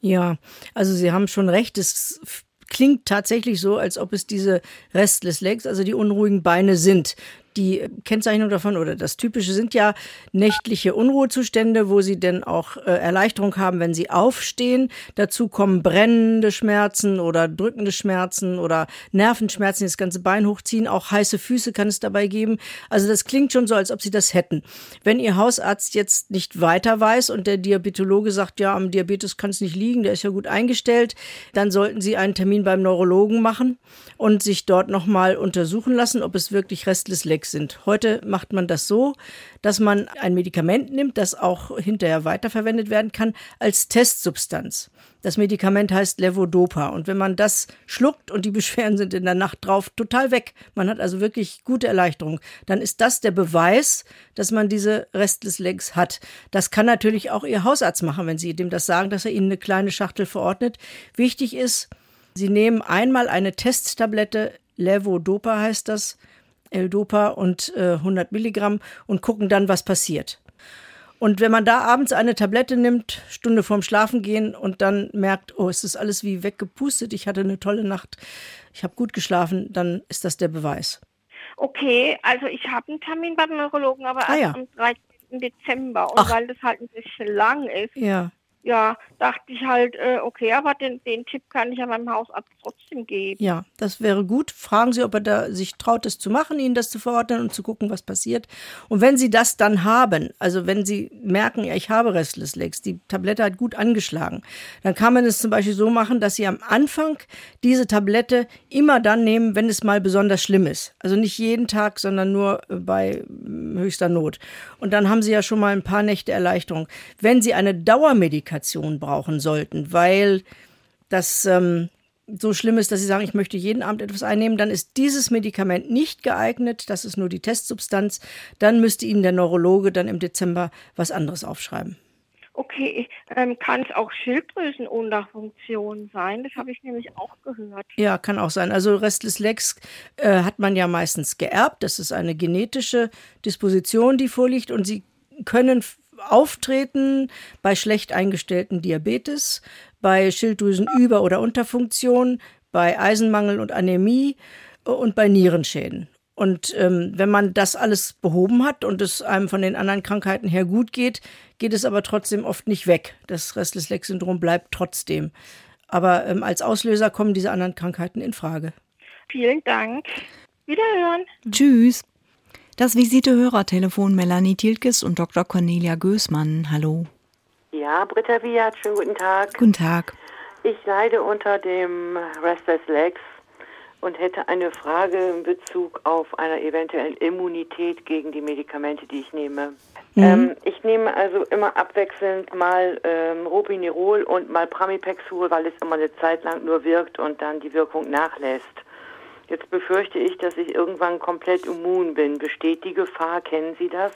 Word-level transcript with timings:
Ja, 0.00 0.36
also 0.74 0.92
Sie 0.94 1.10
haben 1.10 1.26
schon 1.26 1.48
recht. 1.48 1.76
Es 1.76 2.46
klingt 2.70 3.04
tatsächlich 3.04 3.60
so, 3.60 3.76
als 3.76 3.98
ob 3.98 4.14
es 4.14 4.26
diese 4.26 4.62
Restless 4.94 5.42
Legs, 5.42 5.66
also 5.66 5.84
die 5.84 5.94
unruhigen 5.94 6.42
Beine 6.42 6.76
sind. 6.76 7.16
Die 7.56 7.82
Kennzeichnung 8.04 8.48
davon 8.48 8.76
oder 8.76 8.94
das 8.94 9.16
Typische 9.16 9.52
sind 9.52 9.74
ja 9.74 9.94
nächtliche 10.32 10.94
Unruhezustände, 10.94 11.88
wo 11.88 12.00
sie 12.00 12.18
denn 12.18 12.44
auch 12.44 12.76
äh, 12.76 12.92
Erleichterung 12.92 13.56
haben, 13.56 13.80
wenn 13.80 13.92
sie 13.92 14.08
aufstehen. 14.08 14.88
Dazu 15.16 15.48
kommen 15.48 15.82
brennende 15.82 16.52
Schmerzen 16.52 17.18
oder 17.18 17.48
drückende 17.48 17.90
Schmerzen 17.90 18.58
oder 18.60 18.86
Nervenschmerzen, 19.10 19.84
die 19.84 19.88
das 19.88 19.96
ganze 19.96 20.20
Bein 20.20 20.46
hochziehen. 20.46 20.86
Auch 20.86 21.10
heiße 21.10 21.38
Füße 21.38 21.72
kann 21.72 21.88
es 21.88 21.98
dabei 21.98 22.28
geben. 22.28 22.58
Also 22.88 23.08
das 23.08 23.24
klingt 23.24 23.52
schon 23.52 23.66
so, 23.66 23.74
als 23.74 23.90
ob 23.90 24.00
sie 24.00 24.10
das 24.10 24.32
hätten. 24.32 24.62
Wenn 25.02 25.18
ihr 25.18 25.36
Hausarzt 25.36 25.94
jetzt 25.94 26.30
nicht 26.30 26.60
weiter 26.60 27.00
weiß 27.00 27.30
und 27.30 27.48
der 27.48 27.56
Diabetologe 27.56 28.30
sagt, 28.30 28.60
ja, 28.60 28.76
am 28.76 28.92
Diabetes 28.92 29.36
kann 29.36 29.50
es 29.50 29.60
nicht 29.60 29.74
liegen, 29.74 30.04
der 30.04 30.12
ist 30.12 30.22
ja 30.22 30.30
gut 30.30 30.46
eingestellt, 30.46 31.16
dann 31.52 31.72
sollten 31.72 32.00
sie 32.00 32.16
einen 32.16 32.34
Termin 32.34 32.62
beim 32.62 32.82
Neurologen 32.82 33.42
machen 33.42 33.78
und 34.16 34.42
sich 34.42 34.66
dort 34.66 34.88
nochmal 34.88 35.36
untersuchen 35.36 35.94
lassen, 35.94 36.22
ob 36.22 36.34
es 36.34 36.52
wirklich 36.52 36.86
Restless 36.86 37.24
Leg 37.24 37.39
sind. 37.46 37.86
Heute 37.86 38.20
macht 38.24 38.52
man 38.52 38.66
das 38.66 38.86
so, 38.86 39.14
dass 39.62 39.80
man 39.80 40.08
ein 40.20 40.34
Medikament 40.34 40.92
nimmt, 40.92 41.18
das 41.18 41.34
auch 41.34 41.78
hinterher 41.78 42.24
weiterverwendet 42.24 42.90
werden 42.90 43.12
kann, 43.12 43.34
als 43.58 43.88
Testsubstanz. 43.88 44.90
Das 45.22 45.36
Medikament 45.36 45.92
heißt 45.92 46.20
Levodopa. 46.20 46.88
Und 46.88 47.06
wenn 47.06 47.18
man 47.18 47.36
das 47.36 47.66
schluckt 47.86 48.30
und 48.30 48.44
die 48.44 48.50
Beschwerden 48.50 48.96
sind 48.96 49.12
in 49.12 49.24
der 49.24 49.34
Nacht 49.34 49.58
drauf 49.60 49.90
total 49.90 50.30
weg, 50.30 50.54
man 50.74 50.88
hat 50.88 51.00
also 51.00 51.20
wirklich 51.20 51.62
gute 51.64 51.86
Erleichterung, 51.86 52.40
dann 52.66 52.80
ist 52.80 53.00
das 53.00 53.20
der 53.20 53.30
Beweis, 53.30 54.04
dass 54.34 54.50
man 54.50 54.68
diese 54.68 55.08
Restless 55.12 55.58
Legs 55.58 55.94
hat. 55.94 56.20
Das 56.50 56.70
kann 56.70 56.86
natürlich 56.86 57.30
auch 57.30 57.44
Ihr 57.44 57.64
Hausarzt 57.64 58.02
machen, 58.02 58.26
wenn 58.26 58.38
Sie 58.38 58.54
dem 58.54 58.70
das 58.70 58.86
sagen, 58.86 59.10
dass 59.10 59.24
er 59.24 59.32
Ihnen 59.32 59.46
eine 59.46 59.58
kleine 59.58 59.90
Schachtel 59.90 60.26
verordnet. 60.26 60.78
Wichtig 61.16 61.54
ist, 61.54 61.88
Sie 62.34 62.48
nehmen 62.48 62.80
einmal 62.80 63.28
eine 63.28 63.52
Testtablette, 63.52 64.52
Levodopa 64.76 65.58
heißt 65.60 65.88
das, 65.88 66.16
L-Dopa 66.70 67.28
und 67.28 67.72
äh, 67.76 67.94
100 67.94 68.32
Milligramm 68.32 68.80
und 69.06 69.22
gucken 69.22 69.48
dann, 69.48 69.68
was 69.68 69.82
passiert. 69.84 70.40
Und 71.18 71.40
wenn 71.40 71.50
man 71.52 71.66
da 71.66 71.80
abends 71.80 72.12
eine 72.12 72.34
Tablette 72.34 72.78
nimmt, 72.78 73.20
Stunde 73.28 73.62
vorm 73.62 73.82
Schlafengehen 73.82 74.54
und 74.54 74.80
dann 74.80 75.10
merkt, 75.12 75.58
oh, 75.58 75.68
es 75.68 75.84
ist 75.84 75.96
alles 75.96 76.24
wie 76.24 76.42
weggepustet, 76.42 77.12
ich 77.12 77.26
hatte 77.28 77.40
eine 77.40 77.60
tolle 77.60 77.84
Nacht, 77.84 78.16
ich 78.72 78.82
habe 78.84 78.94
gut 78.94 79.12
geschlafen, 79.12 79.70
dann 79.70 80.00
ist 80.08 80.24
das 80.24 80.38
der 80.38 80.48
Beweis. 80.48 81.00
Okay, 81.58 82.18
also 82.22 82.46
ich 82.46 82.66
habe 82.68 82.88
einen 82.88 83.00
Termin 83.00 83.36
beim 83.36 83.50
Neurologen, 83.50 84.06
aber 84.06 84.20
Ah, 84.30 84.32
erst 84.36 84.40
ja. 84.40 84.54
am 84.54 84.66
13. 84.76 85.40
Dezember. 85.40 86.10
Und 86.10 86.18
Ach. 86.18 86.30
weil 86.30 86.46
das 86.46 86.56
halt 86.62 86.80
ein 86.80 86.88
bisschen 86.88 87.34
lang 87.34 87.68
ist, 87.68 87.94
Ja. 87.96 88.30
Ja, 88.62 88.96
dachte 89.18 89.52
ich 89.52 89.62
halt, 89.62 89.94
äh, 89.94 90.18
okay, 90.22 90.52
aber 90.52 90.74
den, 90.74 91.02
den 91.04 91.24
Tipp 91.24 91.42
kann 91.48 91.72
ich 91.72 91.78
ja 91.78 91.86
meinem 91.86 92.10
Hausarzt 92.10 92.48
trotzdem 92.62 93.06
geben. 93.06 93.42
Ja, 93.42 93.64
das 93.78 94.02
wäre 94.02 94.24
gut. 94.24 94.50
Fragen 94.50 94.92
Sie, 94.92 95.02
ob 95.02 95.14
er 95.14 95.20
da 95.20 95.50
sich 95.50 95.76
traut, 95.76 96.04
es 96.04 96.18
zu 96.18 96.28
machen, 96.28 96.58
Ihnen 96.58 96.74
das 96.74 96.90
zu 96.90 96.98
verordnen 96.98 97.40
und 97.40 97.54
zu 97.54 97.62
gucken, 97.62 97.88
was 97.88 98.02
passiert. 98.02 98.48
Und 98.88 99.00
wenn 99.00 99.16
Sie 99.16 99.30
das 99.30 99.56
dann 99.56 99.84
haben, 99.84 100.30
also 100.38 100.66
wenn 100.66 100.84
Sie 100.84 101.10
merken, 101.22 101.64
ja, 101.64 101.74
ich 101.74 101.88
habe 101.88 102.12
Restless 102.12 102.54
Legs, 102.54 102.82
die 102.82 103.00
Tablette 103.08 103.44
hat 103.44 103.56
gut 103.56 103.74
angeschlagen, 103.76 104.42
dann 104.82 104.94
kann 104.94 105.14
man 105.14 105.24
es 105.24 105.38
zum 105.38 105.50
Beispiel 105.50 105.74
so 105.74 105.88
machen, 105.88 106.20
dass 106.20 106.36
Sie 106.36 106.46
am 106.46 106.58
Anfang 106.68 107.18
diese 107.64 107.86
Tablette 107.86 108.46
immer 108.68 109.00
dann 109.00 109.24
nehmen, 109.24 109.54
wenn 109.54 109.70
es 109.70 109.82
mal 109.82 110.02
besonders 110.02 110.42
schlimm 110.42 110.66
ist. 110.66 110.94
Also 110.98 111.16
nicht 111.16 111.38
jeden 111.38 111.66
Tag, 111.66 111.98
sondern 111.98 112.32
nur 112.32 112.60
äh, 112.68 112.76
bei 112.76 113.22
mm, 113.26 113.78
höchster 113.78 114.10
Not. 114.10 114.38
Und 114.78 114.92
dann 114.92 115.08
haben 115.08 115.22
Sie 115.22 115.32
ja 115.32 115.42
schon 115.42 115.60
mal 115.60 115.72
ein 115.72 115.82
paar 115.82 116.02
Nächte 116.02 116.32
Erleichterung. 116.32 116.88
Wenn 117.20 117.40
Sie 117.40 117.54
eine 117.54 117.74
Dauermedikation 117.74 118.49
brauchen 118.98 119.40
sollten, 119.40 119.92
weil 119.92 120.42
das 121.08 121.44
ähm, 121.44 121.88
so 122.38 122.52
schlimm 122.52 122.78
ist, 122.78 122.92
dass 122.92 123.00
Sie 123.00 123.06
sagen, 123.06 123.24
ich 123.24 123.34
möchte 123.34 123.56
jeden 123.56 123.82
Abend 123.82 124.02
etwas 124.02 124.22
einnehmen, 124.22 124.58
dann 124.58 124.70
ist 124.70 124.96
dieses 124.96 125.30
Medikament 125.30 125.90
nicht 125.90 126.22
geeignet. 126.22 126.90
Das 126.90 127.04
ist 127.04 127.16
nur 127.16 127.28
die 127.28 127.40
Testsubstanz. 127.40 128.20
Dann 128.58 128.80
müsste 128.80 129.06
Ihnen 129.06 129.22
der 129.22 129.32
Neurologe 129.32 129.92
dann 129.92 130.08
im 130.08 130.18
Dezember 130.18 130.70
was 130.96 131.10
anderes 131.10 131.44
aufschreiben. 131.44 131.96
Okay, 132.52 133.08
ähm, 133.36 133.58
kann 133.58 133.82
es 133.82 133.94
auch 133.94 134.10
Schilddrüsenunterfunktion 134.12 136.10
sein? 136.12 136.42
Das 136.42 136.52
habe 136.56 136.72
ich 136.72 136.82
nämlich 136.82 137.16
auch 137.16 137.34
gehört. 137.42 137.86
Ja, 137.96 138.18
kann 138.18 138.38
auch 138.38 138.50
sein. 138.50 138.70
Also 138.70 138.96
Restless 138.96 139.38
Legs 139.38 139.76
äh, 140.16 140.42
hat 140.42 140.58
man 140.58 140.76
ja 140.76 140.86
meistens 140.86 141.38
geerbt. 141.38 141.82
Das 141.82 141.98
ist 141.98 142.12
eine 142.12 142.34
genetische 142.34 143.10
Disposition, 143.46 144.18
die 144.18 144.28
vorliegt 144.28 144.70
und 144.70 144.86
sie 144.86 145.04
können 145.46 145.82
auftreten 146.28 147.28
bei 147.62 147.74
schlecht 147.74 148.12
eingestellten 148.12 148.82
Diabetes, 148.82 149.62
bei 150.00 150.30
Schilddrüsenüber- 150.30 151.22
oder 151.22 151.40
Unterfunktion, 151.40 152.40
bei 152.72 152.98
Eisenmangel 152.98 153.60
und 153.60 153.72
Anämie 153.72 154.36
äh, 154.86 154.90
und 154.90 155.14
bei 155.14 155.28
Nierenschäden. 155.28 156.08
Und 156.34 156.74
ähm, 156.78 157.12
wenn 157.16 157.28
man 157.28 157.52
das 157.52 157.76
alles 157.76 158.14
behoben 158.14 158.64
hat 158.64 158.84
und 158.84 159.02
es 159.02 159.20
einem 159.20 159.48
von 159.50 159.60
den 159.60 159.76
anderen 159.76 160.02
Krankheiten 160.02 160.48
her 160.48 160.64
gut 160.64 160.92
geht, 160.92 161.20
geht 161.58 161.74
es 161.74 161.84
aber 161.84 162.02
trotzdem 162.02 162.46
oft 162.46 162.66
nicht 162.66 162.86
weg. 162.86 163.14
Das 163.26 163.56
Restless 163.56 163.90
Leg 163.90 164.06
Syndrom 164.06 164.40
bleibt 164.40 164.72
trotzdem. 164.72 165.32
Aber 165.86 166.24
ähm, 166.26 166.42
als 166.42 166.62
Auslöser 166.62 167.10
kommen 167.10 167.34
diese 167.34 167.50
anderen 167.50 167.74
Krankheiten 167.74 168.22
in 168.22 168.32
Frage. 168.32 168.72
Vielen 169.28 169.62
Dank. 169.64 170.06
Wiederhören. 170.64 171.26
Tschüss. 171.50 172.02
Das 172.80 172.96
Visite-Hörertelefon 172.96 174.14
Melanie 174.14 174.56
Tilkes 174.56 175.02
und 175.02 175.18
Dr. 175.18 175.44
Cornelia 175.44 175.96
Gößmann. 175.96 176.68
Hallo. 176.72 177.04
Ja, 177.72 178.06
Britta 178.06 178.42
Wiat, 178.42 178.74
schönen 178.78 178.94
guten 178.94 179.14
Tag. 179.16 179.52
Guten 179.58 179.74
Tag. 179.74 180.14
Ich 180.62 180.78
leide 180.86 181.22
unter 181.22 181.58
dem 181.58 182.16
Restless 182.42 182.80
Legs 182.86 183.20
und 184.00 184.18
hätte 184.18 184.48
eine 184.48 184.70
Frage 184.70 185.18
in 185.18 185.42
Bezug 185.42 186.00
auf 186.04 186.26
eine 186.38 186.62
eventuelle 186.62 187.14
Immunität 187.16 188.06
gegen 188.06 188.32
die 188.32 188.40
Medikamente, 188.40 189.06
die 189.06 189.20
ich 189.20 189.32
nehme. 189.34 189.74
Ähm, 190.16 190.56
ich 190.64 190.82
nehme 190.82 191.14
also 191.14 191.42
immer 191.50 191.76
abwechselnd 191.76 192.54
mal 192.54 192.98
ähm, 193.04 193.46
Robinirol 193.46 194.22
und 194.22 194.48
mal 194.48 194.66
Pramipexol, 194.66 195.50
weil 195.50 195.66
es 195.66 195.74
immer 195.82 195.96
eine 195.96 196.10
Zeit 196.16 196.44
lang 196.44 196.64
nur 196.64 196.82
wirkt 196.82 197.18
und 197.18 197.42
dann 197.42 197.60
die 197.60 197.74
Wirkung 197.74 198.08
nachlässt. 198.08 198.64
Jetzt 199.50 199.68
befürchte 199.68 200.20
ich, 200.20 200.38
dass 200.38 200.56
ich 200.56 200.72
irgendwann 200.72 201.18
komplett 201.18 201.66
immun 201.66 202.14
bin. 202.14 202.38
Besteht 202.38 202.84
die 202.84 202.94
Gefahr? 202.94 203.40
Kennen 203.40 203.74
Sie 203.80 203.88
das? 203.88 204.12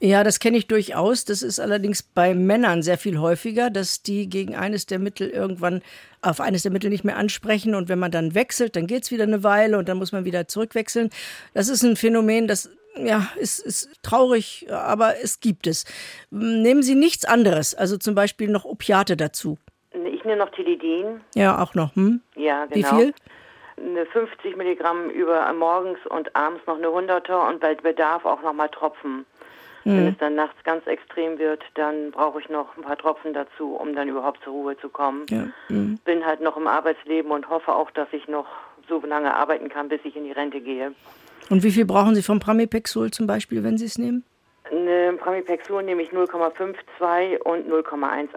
Ja, 0.00 0.24
das 0.24 0.40
kenne 0.40 0.58
ich 0.58 0.66
durchaus. 0.66 1.24
Das 1.24 1.42
ist 1.42 1.60
allerdings 1.60 2.02
bei 2.02 2.34
Männern 2.34 2.82
sehr 2.82 2.98
viel 2.98 3.20
häufiger, 3.20 3.70
dass 3.70 4.02
die 4.02 4.28
gegen 4.28 4.56
eines 4.56 4.86
der 4.86 4.98
Mittel 4.98 5.30
irgendwann 5.30 5.82
auf 6.20 6.40
eines 6.40 6.62
der 6.62 6.72
Mittel 6.72 6.90
nicht 6.90 7.04
mehr 7.04 7.16
ansprechen 7.16 7.76
und 7.76 7.88
wenn 7.88 8.00
man 8.00 8.10
dann 8.10 8.34
wechselt, 8.34 8.74
dann 8.74 8.88
geht's 8.88 9.12
wieder 9.12 9.22
eine 9.22 9.44
Weile 9.44 9.78
und 9.78 9.88
dann 9.88 9.98
muss 9.98 10.10
man 10.10 10.24
wieder 10.24 10.48
zurückwechseln. 10.48 11.10
Das 11.54 11.68
ist 11.68 11.84
ein 11.84 11.94
Phänomen, 11.94 12.48
das 12.48 12.68
ja, 12.96 13.28
ist, 13.36 13.60
ist 13.60 14.02
traurig, 14.02 14.66
aber 14.68 15.14
es 15.22 15.38
gibt 15.38 15.68
es. 15.68 15.84
Nehmen 16.30 16.82
Sie 16.82 16.96
nichts 16.96 17.24
anderes, 17.24 17.74
also 17.74 17.96
zum 17.96 18.16
Beispiel 18.16 18.48
noch 18.48 18.64
Opiate 18.64 19.16
dazu. 19.16 19.58
Ich 19.92 20.24
nehme 20.24 20.38
noch 20.38 20.50
Tilidin. 20.50 21.20
Ja, 21.34 21.62
auch 21.62 21.74
noch. 21.74 21.94
Hm? 21.94 22.20
Ja, 22.34 22.66
Wie 22.70 22.82
genau. 22.82 22.96
viel? 22.96 23.14
Eine 23.76 24.06
50 24.06 24.56
Milligramm 24.56 25.10
über 25.10 25.50
morgens 25.52 25.98
und 26.08 26.34
abends 26.36 26.66
noch 26.66 26.76
eine 26.76 26.88
100er 26.88 27.48
und 27.48 27.60
bei 27.60 27.74
Bedarf 27.74 28.24
auch 28.24 28.42
noch 28.42 28.52
mal 28.52 28.68
Tropfen. 28.68 29.24
Hm. 29.84 29.96
Wenn 29.96 30.08
es 30.08 30.18
dann 30.18 30.34
nachts 30.34 30.62
ganz 30.64 30.86
extrem 30.86 31.38
wird, 31.38 31.62
dann 31.74 32.10
brauche 32.12 32.40
ich 32.40 32.48
noch 32.48 32.76
ein 32.76 32.82
paar 32.82 32.96
Tropfen 32.96 33.34
dazu, 33.34 33.74
um 33.74 33.94
dann 33.94 34.08
überhaupt 34.08 34.42
zur 34.44 34.52
Ruhe 34.52 34.76
zu 34.78 34.88
kommen. 34.88 35.26
Ja. 35.28 35.46
hm. 35.68 35.98
Bin 36.04 36.24
halt 36.24 36.40
noch 36.40 36.56
im 36.56 36.66
Arbeitsleben 36.66 37.30
und 37.32 37.48
hoffe 37.48 37.74
auch, 37.74 37.90
dass 37.90 38.08
ich 38.12 38.28
noch 38.28 38.46
so 38.88 39.00
lange 39.04 39.34
arbeiten 39.34 39.68
kann, 39.68 39.88
bis 39.88 40.00
ich 40.04 40.16
in 40.16 40.24
die 40.24 40.32
Rente 40.32 40.60
gehe. 40.60 40.92
Und 41.50 41.62
wie 41.62 41.70
viel 41.70 41.84
brauchen 41.84 42.14
Sie 42.14 42.22
vom 42.22 42.40
Pramipexol 42.40 43.10
zum 43.10 43.26
Beispiel, 43.26 43.64
wenn 43.64 43.78
Sie 43.78 43.86
es 43.86 43.98
nehmen? 43.98 44.24
Eine 44.70 45.14
Pramipexol 45.14 45.82
nehme 45.82 46.02
ich 46.02 46.10
0,52 46.10 47.38
und 47.38 47.68
0,18. 47.68 48.28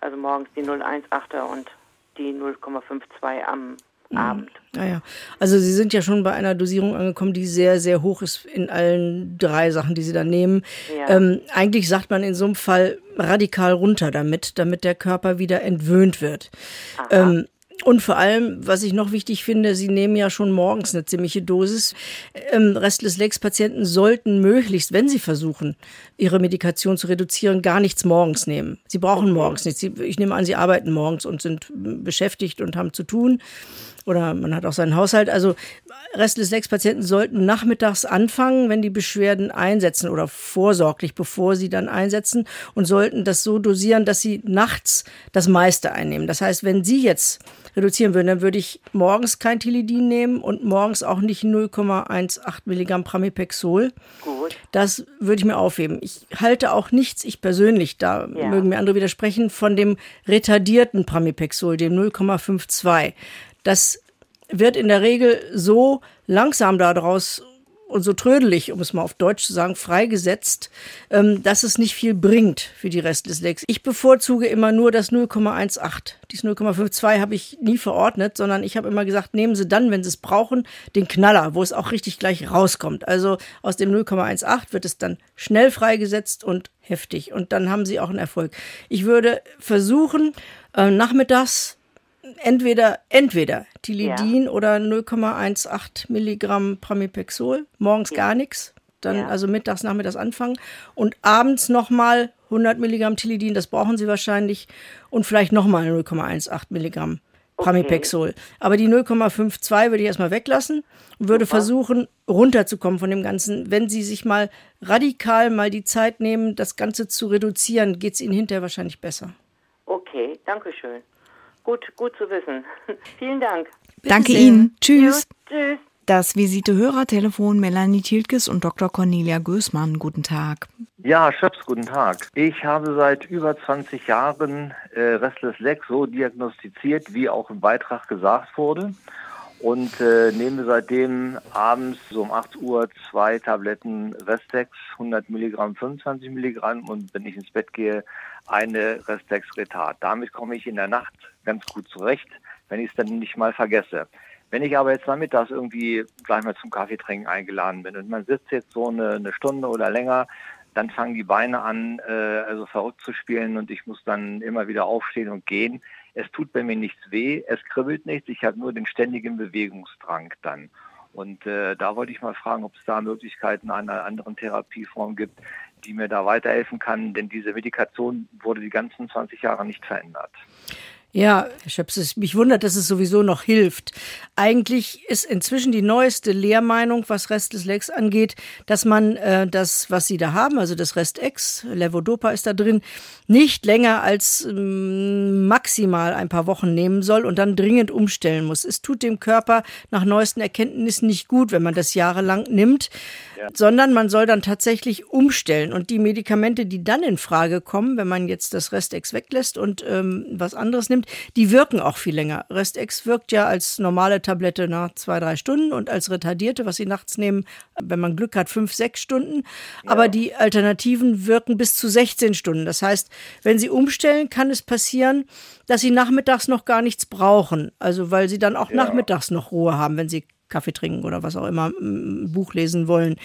Also 0.00 0.16
morgens 0.16 0.48
die 0.56 0.62
0,18er 0.62 1.42
und 1.50 1.70
die 2.16 2.32
0,52 2.32 3.44
am 3.44 3.76
Abend. 4.14 4.50
Naja, 4.74 5.02
also 5.38 5.58
Sie 5.58 5.72
sind 5.72 5.92
ja 5.92 6.00
schon 6.00 6.22
bei 6.22 6.32
einer 6.32 6.54
Dosierung 6.54 6.94
angekommen, 6.94 7.32
die 7.32 7.46
sehr, 7.46 7.80
sehr 7.80 8.02
hoch 8.02 8.22
ist 8.22 8.44
in 8.46 8.70
allen 8.70 9.36
drei 9.38 9.70
Sachen, 9.72 9.94
die 9.94 10.02
Sie 10.02 10.12
da 10.12 10.24
nehmen. 10.24 10.62
Ja. 10.96 11.16
Ähm, 11.16 11.40
eigentlich 11.52 11.88
sagt 11.88 12.10
man 12.10 12.22
in 12.22 12.34
so 12.34 12.44
einem 12.44 12.54
Fall 12.54 12.98
radikal 13.16 13.72
runter 13.72 14.10
damit, 14.10 14.58
damit 14.58 14.84
der 14.84 14.94
Körper 14.94 15.38
wieder 15.38 15.62
entwöhnt 15.62 16.20
wird. 16.20 16.50
Ähm, 17.10 17.46
Und 17.82 18.02
vor 18.02 18.18
allem, 18.18 18.58
was 18.66 18.82
ich 18.82 18.92
noch 18.92 19.10
wichtig 19.10 19.42
finde, 19.42 19.74
Sie 19.74 19.88
nehmen 19.88 20.14
ja 20.14 20.28
schon 20.28 20.52
morgens 20.52 20.94
eine 20.94 21.06
ziemliche 21.06 21.40
Dosis. 21.40 21.94
Ähm, 22.52 22.76
Restless 22.76 23.16
Legs 23.16 23.38
Patienten 23.38 23.86
sollten 23.86 24.40
möglichst, 24.40 24.92
wenn 24.92 25.08
sie 25.08 25.18
versuchen, 25.18 25.76
ihre 26.18 26.38
Medikation 26.40 26.98
zu 26.98 27.06
reduzieren, 27.06 27.62
gar 27.62 27.80
nichts 27.80 28.04
morgens 28.04 28.46
nehmen. 28.46 28.78
Sie 28.86 28.98
brauchen 28.98 29.32
morgens 29.32 29.64
nichts. 29.64 29.82
Ich 29.82 30.18
nehme 30.18 30.34
an, 30.34 30.44
Sie 30.44 30.56
arbeiten 30.56 30.92
morgens 30.92 31.24
und 31.24 31.40
sind 31.40 31.72
beschäftigt 31.74 32.60
und 32.60 32.76
haben 32.76 32.92
zu 32.92 33.02
tun 33.02 33.40
oder 34.06 34.34
man 34.34 34.54
hat 34.54 34.66
auch 34.66 34.72
seinen 34.72 34.96
Haushalt. 34.96 35.30
Also 35.30 35.54
Restless 36.14 36.50
Legs 36.50 36.68
Patienten 36.68 37.02
sollten 37.02 37.44
nachmittags 37.44 38.04
anfangen, 38.04 38.68
wenn 38.68 38.82
die 38.82 38.90
Beschwerden 38.90 39.50
einsetzen 39.50 40.08
oder 40.08 40.28
vorsorglich, 40.28 41.14
bevor 41.14 41.56
sie 41.56 41.68
dann 41.68 41.88
einsetzen 41.88 42.46
und 42.74 42.86
sollten 42.86 43.24
das 43.24 43.42
so 43.42 43.58
dosieren, 43.58 44.04
dass 44.04 44.20
sie 44.20 44.40
nachts 44.44 45.04
das 45.32 45.48
meiste 45.48 45.92
einnehmen. 45.92 46.26
Das 46.26 46.40
heißt, 46.40 46.64
wenn 46.64 46.84
Sie 46.84 47.02
jetzt 47.02 47.40
reduzieren 47.76 48.14
würden, 48.14 48.26
dann 48.26 48.40
würde 48.40 48.58
ich 48.58 48.80
morgens 48.92 49.38
kein 49.38 49.60
Tilidin 49.60 50.08
nehmen 50.08 50.40
und 50.40 50.64
morgens 50.64 51.02
auch 51.02 51.20
nicht 51.20 51.44
0,18 51.44 52.40
Milligramm 52.64 53.04
Pramipexol. 53.04 53.92
Gut. 54.22 54.56
Das 54.72 55.04
würde 55.20 55.40
ich 55.40 55.44
mir 55.44 55.56
aufheben. 55.56 55.98
Ich 56.00 56.26
halte 56.36 56.72
auch 56.72 56.90
nichts, 56.90 57.24
ich 57.24 57.40
persönlich, 57.40 57.98
da 57.98 58.26
ja. 58.26 58.48
mögen 58.48 58.68
mir 58.68 58.78
andere 58.78 58.96
widersprechen, 58.96 59.50
von 59.50 59.76
dem 59.76 59.96
retardierten 60.26 61.04
Pramipexol, 61.04 61.76
dem 61.76 61.94
0,52 61.94 63.14
das 63.62 64.00
wird 64.50 64.76
in 64.76 64.88
der 64.88 65.02
Regel 65.02 65.40
so 65.52 66.00
langsam 66.26 66.78
daraus 66.78 67.42
und 67.90 68.02
so 68.02 68.12
trödelig, 68.12 68.72
um 68.72 68.80
es 68.80 68.92
mal 68.92 69.02
auf 69.02 69.14
Deutsch 69.14 69.44
zu 69.44 69.52
sagen, 69.52 69.74
freigesetzt, 69.74 70.70
ähm, 71.10 71.42
dass 71.42 71.62
es 71.62 71.76
nicht 71.76 71.94
viel 71.94 72.14
bringt 72.14 72.60
für 72.60 72.88
die 72.88 73.00
Restless 73.00 73.40
Legs. 73.40 73.64
Ich 73.66 73.82
bevorzuge 73.82 74.46
immer 74.46 74.72
nur 74.72 74.92
das 74.92 75.10
0,18. 75.10 76.14
Dies 76.30 76.44
0,52 76.44 77.20
habe 77.20 77.34
ich 77.34 77.58
nie 77.60 77.78
verordnet, 77.78 78.36
sondern 78.36 78.62
ich 78.62 78.76
habe 78.76 78.88
immer 78.88 79.04
gesagt, 79.04 79.34
nehmen 79.34 79.56
Sie 79.56 79.66
dann, 79.66 79.90
wenn 79.90 80.04
Sie 80.04 80.08
es 80.08 80.16
brauchen, 80.16 80.66
den 80.94 81.08
Knaller, 81.08 81.54
wo 81.54 81.62
es 81.62 81.72
auch 81.72 81.90
richtig 81.90 82.18
gleich 82.18 82.50
rauskommt. 82.50 83.08
Also 83.08 83.38
aus 83.62 83.76
dem 83.76 83.92
0,18 83.92 84.72
wird 84.72 84.84
es 84.84 84.98
dann 84.98 85.18
schnell 85.34 85.70
freigesetzt 85.70 86.44
und 86.44 86.70
heftig. 86.80 87.32
Und 87.32 87.52
dann 87.52 87.70
haben 87.70 87.86
Sie 87.86 88.00
auch 88.00 88.08
einen 88.08 88.18
Erfolg. 88.18 88.52
Ich 88.88 89.04
würde 89.04 89.42
versuchen, 89.58 90.32
äh, 90.76 90.90
nachmittags 90.90 91.76
entweder, 92.38 93.00
entweder 93.08 93.66
Tilidin 93.82 94.44
ja. 94.44 94.50
oder 94.50 94.76
0,18 94.76 96.10
Milligramm 96.10 96.78
Pramipexol, 96.80 97.66
morgens 97.78 98.10
ja. 98.10 98.16
gar 98.16 98.34
nichts, 98.34 98.74
dann 99.00 99.16
ja. 99.16 99.28
also 99.28 99.46
mittags, 99.46 99.82
nachmittags 99.82 100.16
anfangen 100.16 100.58
und 100.94 101.16
abends 101.22 101.68
nochmal 101.68 102.32
100 102.46 102.78
Milligramm 102.78 103.16
Tilidin, 103.16 103.54
das 103.54 103.66
brauchen 103.68 103.96
Sie 103.96 104.06
wahrscheinlich, 104.06 104.68
und 105.08 105.24
vielleicht 105.24 105.52
nochmal 105.52 105.86
0,18 105.86 106.64
Milligramm 106.70 107.20
Pramipexol. 107.56 108.30
Okay. 108.30 108.40
Aber 108.58 108.76
die 108.76 108.88
0,52 108.88 109.90
würde 109.90 109.98
ich 109.98 110.06
erstmal 110.06 110.30
weglassen 110.30 110.82
und 111.18 111.28
würde 111.28 111.44
Super. 111.44 111.56
versuchen, 111.56 112.08
runterzukommen 112.28 112.98
von 112.98 113.10
dem 113.10 113.22
Ganzen. 113.22 113.70
Wenn 113.70 113.88
Sie 113.88 114.02
sich 114.02 114.24
mal 114.24 114.50
radikal 114.82 115.50
mal 115.50 115.70
die 115.70 115.84
Zeit 115.84 116.20
nehmen, 116.20 116.56
das 116.56 116.76
Ganze 116.76 117.06
zu 117.06 117.26
reduzieren, 117.28 117.98
geht 117.98 118.14
es 118.14 118.20
Ihnen 118.20 118.32
hinterher 118.32 118.62
wahrscheinlich 118.62 119.00
besser. 119.00 119.34
Okay, 119.86 120.38
danke 120.46 120.72
schön. 120.72 121.02
Gut, 121.64 121.84
gut 121.96 122.12
zu 122.16 122.28
wissen. 122.30 122.64
Vielen 123.18 123.40
Dank. 123.40 123.68
Danke 124.02 124.32
Ihnen. 124.32 124.76
Tschüss. 124.80 125.26
Tschüss. 125.46 125.78
Das 126.06 126.34
Visite-Hörertelefon 126.34 127.60
Melanie 127.60 128.02
Tilkes 128.02 128.48
und 128.48 128.64
Dr. 128.64 128.90
Cornelia 128.90 129.38
Gößmann. 129.38 130.00
Guten 130.00 130.24
Tag. 130.24 130.66
Ja, 130.98 131.32
Schöps, 131.32 131.64
guten 131.64 131.86
Tag. 131.86 132.28
Ich 132.34 132.64
habe 132.64 132.94
seit 132.94 133.26
über 133.26 133.56
20 133.56 134.08
Jahren 134.08 134.74
äh, 134.92 135.00
Restless 135.00 135.58
Leg 135.60 135.82
so 135.88 136.06
diagnostiziert, 136.06 137.14
wie 137.14 137.28
auch 137.28 137.48
im 137.48 137.60
Beitrag 137.60 138.08
gesagt 138.08 138.58
wurde. 138.58 138.92
Und 139.60 140.00
äh, 140.00 140.32
nehme 140.32 140.64
seitdem 140.64 141.38
abends 141.52 141.98
so 142.08 142.22
um 142.22 142.32
8 142.32 142.56
Uhr 142.56 142.88
zwei 143.10 143.38
Tabletten 143.38 144.14
Restex, 144.14 144.70
100 144.92 145.28
Milligramm, 145.28 145.74
25 145.76 146.30
Milligramm 146.30 146.88
und 146.88 147.12
wenn 147.12 147.26
ich 147.26 147.36
ins 147.36 147.50
Bett 147.50 147.72
gehe, 147.74 148.02
eine 148.46 149.06
Restex 149.06 149.46
Retard. 149.58 149.98
Damit 150.00 150.32
komme 150.32 150.56
ich 150.56 150.66
in 150.66 150.76
der 150.76 150.88
Nacht 150.88 151.12
ganz 151.44 151.66
gut 151.66 151.86
zurecht, 151.88 152.28
wenn 152.70 152.80
ich 152.80 152.90
es 152.90 152.96
dann 152.96 153.18
nicht 153.18 153.36
mal 153.36 153.52
vergesse. 153.52 154.08
Wenn 154.50 154.62
ich 154.62 154.76
aber 154.76 154.92
jetzt 154.92 155.06
nachmittags 155.06 155.50
irgendwie 155.50 156.04
gleich 156.24 156.42
mal 156.42 156.56
zum 156.56 156.70
Kaffeetrinken 156.70 157.28
eingeladen 157.28 157.82
bin 157.82 157.96
und 157.96 158.08
man 158.08 158.24
sitzt 158.24 158.50
jetzt 158.50 158.72
so 158.72 158.88
eine, 158.88 159.12
eine 159.12 159.32
Stunde 159.32 159.68
oder 159.68 159.90
länger, 159.90 160.26
dann 160.74 160.90
fangen 160.90 161.14
die 161.14 161.24
Beine 161.24 161.60
an, 161.60 162.00
äh, 162.08 162.12
also 162.12 162.66
verrückt 162.66 163.00
zu 163.02 163.12
spielen 163.12 163.56
und 163.56 163.70
ich 163.70 163.86
muss 163.86 164.02
dann 164.04 164.40
immer 164.40 164.68
wieder 164.68 164.86
aufstehen 164.86 165.28
und 165.28 165.46
gehen. 165.46 165.82
Es 166.14 166.30
tut 166.32 166.52
bei 166.52 166.62
mir 166.62 166.76
nichts 166.76 167.10
weh, 167.10 167.42
es 167.46 167.62
kribbelt 167.64 168.06
nichts, 168.06 168.28
ich 168.28 168.44
habe 168.44 168.58
nur 168.58 168.72
den 168.72 168.86
ständigen 168.86 169.36
Bewegungsdrang 169.36 170.34
dann. 170.42 170.70
Und 171.12 171.44
äh, 171.46 171.74
da 171.76 171.96
wollte 171.96 172.12
ich 172.12 172.22
mal 172.22 172.34
fragen, 172.34 172.64
ob 172.64 172.76
es 172.76 172.84
da 172.84 173.00
Möglichkeiten 173.00 173.70
einer 173.70 174.04
anderen 174.04 174.36
Therapieform 174.36 175.16
gibt, 175.16 175.40
die 175.84 175.92
mir 175.92 176.08
da 176.08 176.24
weiterhelfen 176.24 176.78
kann, 176.78 177.14
denn 177.14 177.28
diese 177.28 177.52
Medikation 177.52 178.28
wurde 178.42 178.60
die 178.60 178.70
ganzen 178.70 179.08
20 179.08 179.42
Jahre 179.42 179.66
nicht 179.66 179.84
verändert. 179.84 180.30
Ja, 181.12 181.48
Herr 181.62 181.70
Schöps, 181.70 182.16
mich 182.16 182.36
wundert, 182.36 182.62
dass 182.62 182.76
es 182.76 182.86
sowieso 182.86 183.24
noch 183.24 183.42
hilft. 183.42 183.90
Eigentlich 184.36 185.08
ist 185.08 185.24
inzwischen 185.24 185.72
die 185.72 185.82
neueste 185.82 186.30
Lehrmeinung, 186.30 187.04
was 187.08 187.30
Restless 187.30 187.64
Legs 187.64 187.90
angeht, 187.90 188.36
dass 188.66 188.84
man 188.84 189.16
äh, 189.16 189.48
das, 189.48 189.90
was 189.90 190.06
Sie 190.06 190.18
da 190.18 190.34
haben, 190.34 190.60
also 190.60 190.76
das 190.76 190.94
Rest-X, 190.94 191.66
Levodopa 191.74 192.30
ist 192.30 192.46
da 192.46 192.52
drin, 192.52 192.80
nicht 193.26 193.66
länger 193.66 194.02
als 194.02 194.44
ähm, 194.48 195.48
maximal 195.48 196.14
ein 196.14 196.28
paar 196.28 196.46
Wochen 196.46 196.74
nehmen 196.74 197.02
soll 197.02 197.26
und 197.26 197.40
dann 197.40 197.56
dringend 197.56 197.90
umstellen 197.90 198.44
muss. 198.44 198.64
Es 198.64 198.80
tut 198.80 199.02
dem 199.02 199.18
Körper 199.18 199.64
nach 199.90 200.04
neuesten 200.04 200.40
Erkenntnissen 200.40 201.08
nicht 201.08 201.26
gut, 201.26 201.50
wenn 201.50 201.64
man 201.64 201.74
das 201.74 201.94
jahrelang 201.94 202.44
nimmt, 202.44 202.88
ja. 203.40 203.48
sondern 203.52 203.92
man 203.92 204.08
soll 204.08 204.26
dann 204.26 204.42
tatsächlich 204.42 205.08
umstellen. 205.08 205.72
Und 205.72 205.90
die 205.90 205.98
Medikamente, 205.98 206.66
die 206.66 206.84
dann 206.84 207.02
in 207.02 207.18
Frage 207.18 207.60
kommen, 207.60 207.96
wenn 207.96 208.08
man 208.08 208.28
jetzt 208.28 208.54
das 208.54 208.70
Rest-X 208.70 209.12
weglässt 209.12 209.58
und 209.58 209.84
ähm, 209.88 210.26
was 210.30 210.54
anderes 210.54 210.88
nimmt, 210.88 211.00
nimmt, 211.00 211.06
die 211.36 211.50
wirken 211.50 211.80
auch 211.80 211.96
viel 211.96 212.14
länger. 212.14 212.46
Restex 212.50 213.06
wirkt 213.06 213.32
ja 213.32 213.46
als 213.46 213.78
normale 213.78 214.22
Tablette 214.22 214.68
nach 214.68 214.94
zwei, 214.94 215.20
drei 215.20 215.36
Stunden 215.36 215.72
und 215.72 215.90
als 215.90 216.10
retardierte, 216.10 216.66
was 216.66 216.76
Sie 216.76 216.86
nachts 216.86 217.18
nehmen, 217.18 217.44
wenn 217.80 218.00
man 218.00 218.16
Glück 218.16 218.36
hat, 218.36 218.48
fünf, 218.48 218.72
sechs 218.72 219.00
Stunden. 219.00 219.44
Ja. 219.84 219.92
Aber 219.92 220.08
die 220.08 220.34
Alternativen 220.34 221.26
wirken 221.26 221.56
bis 221.56 221.74
zu 221.74 221.88
16 221.88 222.34
Stunden. 222.34 222.64
Das 222.64 222.82
heißt, 222.82 223.08
wenn 223.42 223.58
Sie 223.58 223.70
umstellen, 223.70 224.30
kann 224.30 224.50
es 224.50 224.62
passieren, 224.62 225.24
dass 225.66 225.80
Sie 225.80 225.90
nachmittags 225.90 226.48
noch 226.48 226.64
gar 226.64 226.82
nichts 226.82 227.06
brauchen. 227.06 227.72
Also 227.78 228.10
weil 228.10 228.28
Sie 228.28 228.38
dann 228.38 228.56
auch 228.56 228.70
ja. 228.70 228.76
nachmittags 228.76 229.30
noch 229.30 229.52
Ruhe 229.52 229.76
haben, 229.76 229.96
wenn 229.96 230.08
Sie 230.08 230.26
Kaffee 230.50 230.72
trinken 230.72 231.04
oder 231.04 231.22
was 231.22 231.36
auch 231.36 231.46
immer, 231.46 231.72
ein 231.80 232.32
Buch 232.32 232.54
lesen 232.54 232.88
wollen, 232.88 233.16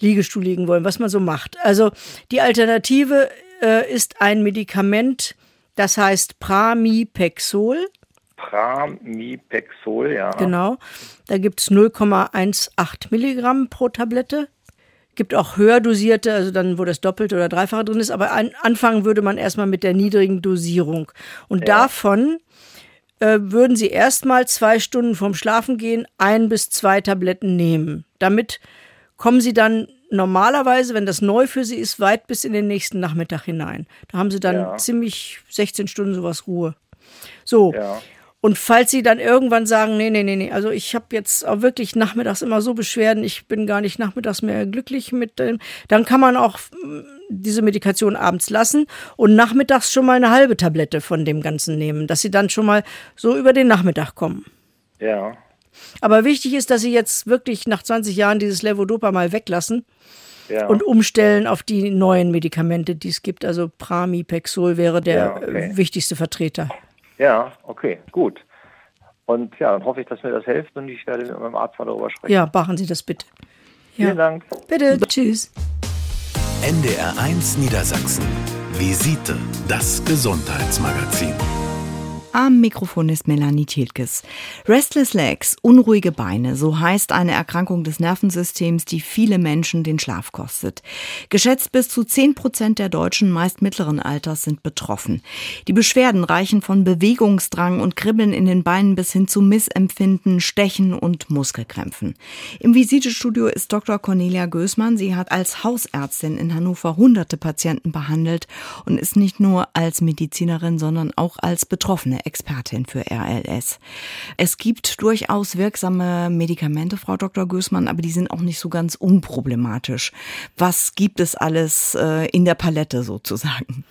Liegestuhl 0.00 0.42
liegen 0.42 0.68
wollen, 0.68 0.84
was 0.84 0.98
man 0.98 1.08
so 1.08 1.20
macht. 1.20 1.56
Also 1.62 1.90
die 2.30 2.40
Alternative 2.40 3.30
äh, 3.62 3.90
ist 3.90 4.20
ein 4.20 4.42
Medikament, 4.42 5.34
das 5.76 5.96
heißt 5.96 6.38
Pramipexol. 6.38 7.78
Pramipexol, 8.36 10.12
ja. 10.12 10.30
Genau. 10.32 10.76
Da 11.26 11.38
gibt 11.38 11.60
es 11.60 11.70
0,18 11.70 13.06
Milligramm 13.10 13.68
pro 13.68 13.88
Tablette. 13.88 14.48
Gibt 15.14 15.34
auch 15.34 15.56
höher 15.56 15.80
dosierte, 15.80 16.34
also 16.34 16.50
dann, 16.50 16.76
wo 16.76 16.84
das 16.84 17.00
Doppelte 17.00 17.36
oder 17.36 17.48
Dreifache 17.48 17.84
drin 17.84 18.00
ist. 18.00 18.10
Aber 18.10 18.32
an, 18.32 18.50
anfangen 18.62 19.04
würde 19.04 19.22
man 19.22 19.38
erstmal 19.38 19.66
mit 19.66 19.84
der 19.84 19.94
niedrigen 19.94 20.42
Dosierung. 20.42 21.10
Und 21.48 21.60
ja. 21.60 21.66
davon 21.66 22.38
äh, 23.20 23.38
würden 23.40 23.76
Sie 23.76 23.88
erstmal 23.88 24.46
zwei 24.46 24.78
Stunden 24.78 25.14
vorm 25.14 25.34
Schlafengehen 25.34 26.06
ein 26.18 26.48
bis 26.48 26.70
zwei 26.70 27.00
Tabletten 27.00 27.56
nehmen. 27.56 28.04
Damit 28.18 28.60
kommen 29.16 29.40
Sie 29.40 29.52
dann 29.52 29.88
normalerweise, 30.14 30.94
wenn 30.94 31.06
das 31.06 31.20
neu 31.20 31.46
für 31.46 31.64
sie 31.64 31.76
ist, 31.76 32.00
weit 32.00 32.26
bis 32.26 32.44
in 32.44 32.52
den 32.52 32.66
nächsten 32.66 33.00
Nachmittag 33.00 33.42
hinein. 33.44 33.86
Da 34.08 34.18
haben 34.18 34.30
sie 34.30 34.40
dann 34.40 34.56
ja. 34.56 34.76
ziemlich 34.76 35.40
16 35.50 35.88
Stunden 35.88 36.14
sowas 36.14 36.46
Ruhe. 36.46 36.74
So. 37.44 37.74
Ja. 37.74 38.00
Und 38.44 38.58
falls 38.58 38.90
sie 38.90 39.02
dann 39.02 39.20
irgendwann 39.20 39.64
sagen, 39.64 39.96
nee, 39.96 40.10
nee, 40.10 40.22
nee, 40.22 40.36
nee, 40.36 40.52
also 40.52 40.68
ich 40.68 40.94
habe 40.94 41.06
jetzt 41.12 41.48
auch 41.48 41.62
wirklich 41.62 41.96
nachmittags 41.96 42.42
immer 42.42 42.60
so 42.60 42.74
Beschwerden, 42.74 43.24
ich 43.24 43.46
bin 43.46 43.66
gar 43.66 43.80
nicht 43.80 43.98
nachmittags 43.98 44.42
mehr 44.42 44.66
glücklich 44.66 45.12
mit 45.12 45.38
dem, 45.38 45.60
dann 45.88 46.04
kann 46.04 46.20
man 46.20 46.36
auch 46.36 46.58
mm, 46.58 47.00
diese 47.30 47.62
Medikation 47.62 48.16
abends 48.16 48.50
lassen 48.50 48.84
und 49.16 49.34
nachmittags 49.34 49.90
schon 49.90 50.04
mal 50.04 50.16
eine 50.16 50.30
halbe 50.30 50.58
Tablette 50.58 51.00
von 51.00 51.24
dem 51.24 51.40
Ganzen 51.40 51.78
nehmen, 51.78 52.06
dass 52.06 52.20
sie 52.20 52.30
dann 52.30 52.50
schon 52.50 52.66
mal 52.66 52.84
so 53.16 53.34
über 53.34 53.54
den 53.54 53.66
Nachmittag 53.66 54.14
kommen. 54.14 54.44
Ja. 55.00 55.38
Aber 56.02 56.26
wichtig 56.26 56.52
ist, 56.52 56.68
dass 56.70 56.82
Sie 56.82 56.92
jetzt 56.92 57.26
wirklich 57.26 57.66
nach 57.66 57.82
20 57.82 58.14
Jahren 58.14 58.40
dieses 58.40 58.60
Levodopa 58.60 59.10
mal 59.10 59.32
weglassen 59.32 59.86
ja. 60.50 60.66
und 60.66 60.82
umstellen 60.82 61.46
auf 61.46 61.62
die 61.62 61.88
neuen 61.88 62.30
Medikamente, 62.30 62.94
die 62.94 63.08
es 63.08 63.22
gibt. 63.22 63.46
Also 63.46 63.70
Pramipexol 63.78 64.76
wäre 64.76 65.00
der 65.00 65.16
ja, 65.16 65.36
okay. 65.36 65.70
wichtigste 65.76 66.14
Vertreter. 66.14 66.68
Ja, 67.18 67.52
okay, 67.62 67.98
gut. 68.10 68.40
Und 69.26 69.58
ja, 69.58 69.72
dann 69.72 69.84
hoffe 69.84 70.02
ich, 70.02 70.06
dass 70.06 70.22
mir 70.22 70.30
das 70.30 70.44
hilft 70.44 70.76
und 70.76 70.88
ich 70.88 71.06
werde 71.06 71.24
mit 71.24 71.38
meinem 71.38 71.56
Arzt 71.56 71.76
darüber 71.78 72.10
sprechen. 72.10 72.32
Ja, 72.32 72.48
machen 72.52 72.76
Sie 72.76 72.86
das 72.86 73.02
bitte. 73.02 73.26
Ja. 73.96 74.06
Vielen 74.06 74.16
Dank. 74.16 74.44
Bitte, 74.68 74.98
tschüss. 75.06 75.52
NDR 76.62 77.14
1 77.18 77.58
Niedersachsen. 77.58 78.24
Visite, 78.72 79.36
das 79.68 80.04
Gesundheitsmagazin. 80.04 81.34
Am 82.34 82.60
Mikrofon 82.60 83.10
ist 83.10 83.28
Melanie 83.28 83.64
Thielkes. 83.64 84.24
Restless 84.66 85.14
Legs, 85.14 85.54
unruhige 85.62 86.10
Beine, 86.10 86.56
so 86.56 86.80
heißt 86.80 87.12
eine 87.12 87.30
Erkrankung 87.30 87.84
des 87.84 88.00
Nervensystems, 88.00 88.84
die 88.84 88.98
viele 88.98 89.38
Menschen 89.38 89.84
den 89.84 90.00
Schlaf 90.00 90.32
kostet. 90.32 90.82
Geschätzt 91.28 91.70
bis 91.70 91.88
zu 91.88 92.02
10 92.02 92.34
Prozent 92.34 92.80
der 92.80 92.88
Deutschen, 92.88 93.30
meist 93.30 93.62
mittleren 93.62 94.00
Alters, 94.00 94.42
sind 94.42 94.64
betroffen. 94.64 95.22
Die 95.68 95.72
Beschwerden 95.72 96.24
reichen 96.24 96.60
von 96.60 96.82
Bewegungsdrang 96.82 97.78
und 97.78 97.94
Kribbeln 97.94 98.32
in 98.32 98.46
den 98.46 98.64
Beinen 98.64 98.96
bis 98.96 99.12
hin 99.12 99.28
zu 99.28 99.40
Missempfinden, 99.40 100.40
Stechen 100.40 100.92
und 100.92 101.30
Muskelkrämpfen. 101.30 102.16
Im 102.58 102.74
Visitestudio 102.74 103.46
ist 103.46 103.72
Dr. 103.72 104.00
Cornelia 104.00 104.46
Gößmann. 104.46 104.96
Sie 104.96 105.14
hat 105.14 105.30
als 105.30 105.62
Hausärztin 105.62 106.36
in 106.36 106.52
Hannover 106.52 106.96
hunderte 106.96 107.36
Patienten 107.36 107.92
behandelt 107.92 108.48
und 108.86 108.98
ist 108.98 109.14
nicht 109.14 109.38
nur 109.38 109.68
als 109.72 110.00
Medizinerin, 110.00 110.80
sondern 110.80 111.12
auch 111.14 111.36
als 111.38 111.64
Betroffene 111.64 112.23
Expertin 112.24 112.86
für 112.86 113.04
RLS. 113.10 113.78
Es 114.36 114.56
gibt 114.56 115.00
durchaus 115.00 115.56
wirksame 115.56 116.30
Medikamente, 116.30 116.96
Frau 116.96 117.16
Dr. 117.16 117.46
Gößmann, 117.46 117.88
aber 117.88 118.02
die 118.02 118.10
sind 118.10 118.30
auch 118.30 118.40
nicht 118.40 118.58
so 118.58 118.68
ganz 118.68 118.94
unproblematisch. 118.94 120.12
Was 120.56 120.94
gibt 120.94 121.20
es 121.20 121.34
alles 121.34 121.94
äh, 121.94 122.26
in 122.28 122.44
der 122.44 122.54
Palette 122.54 123.02
sozusagen? 123.02 123.84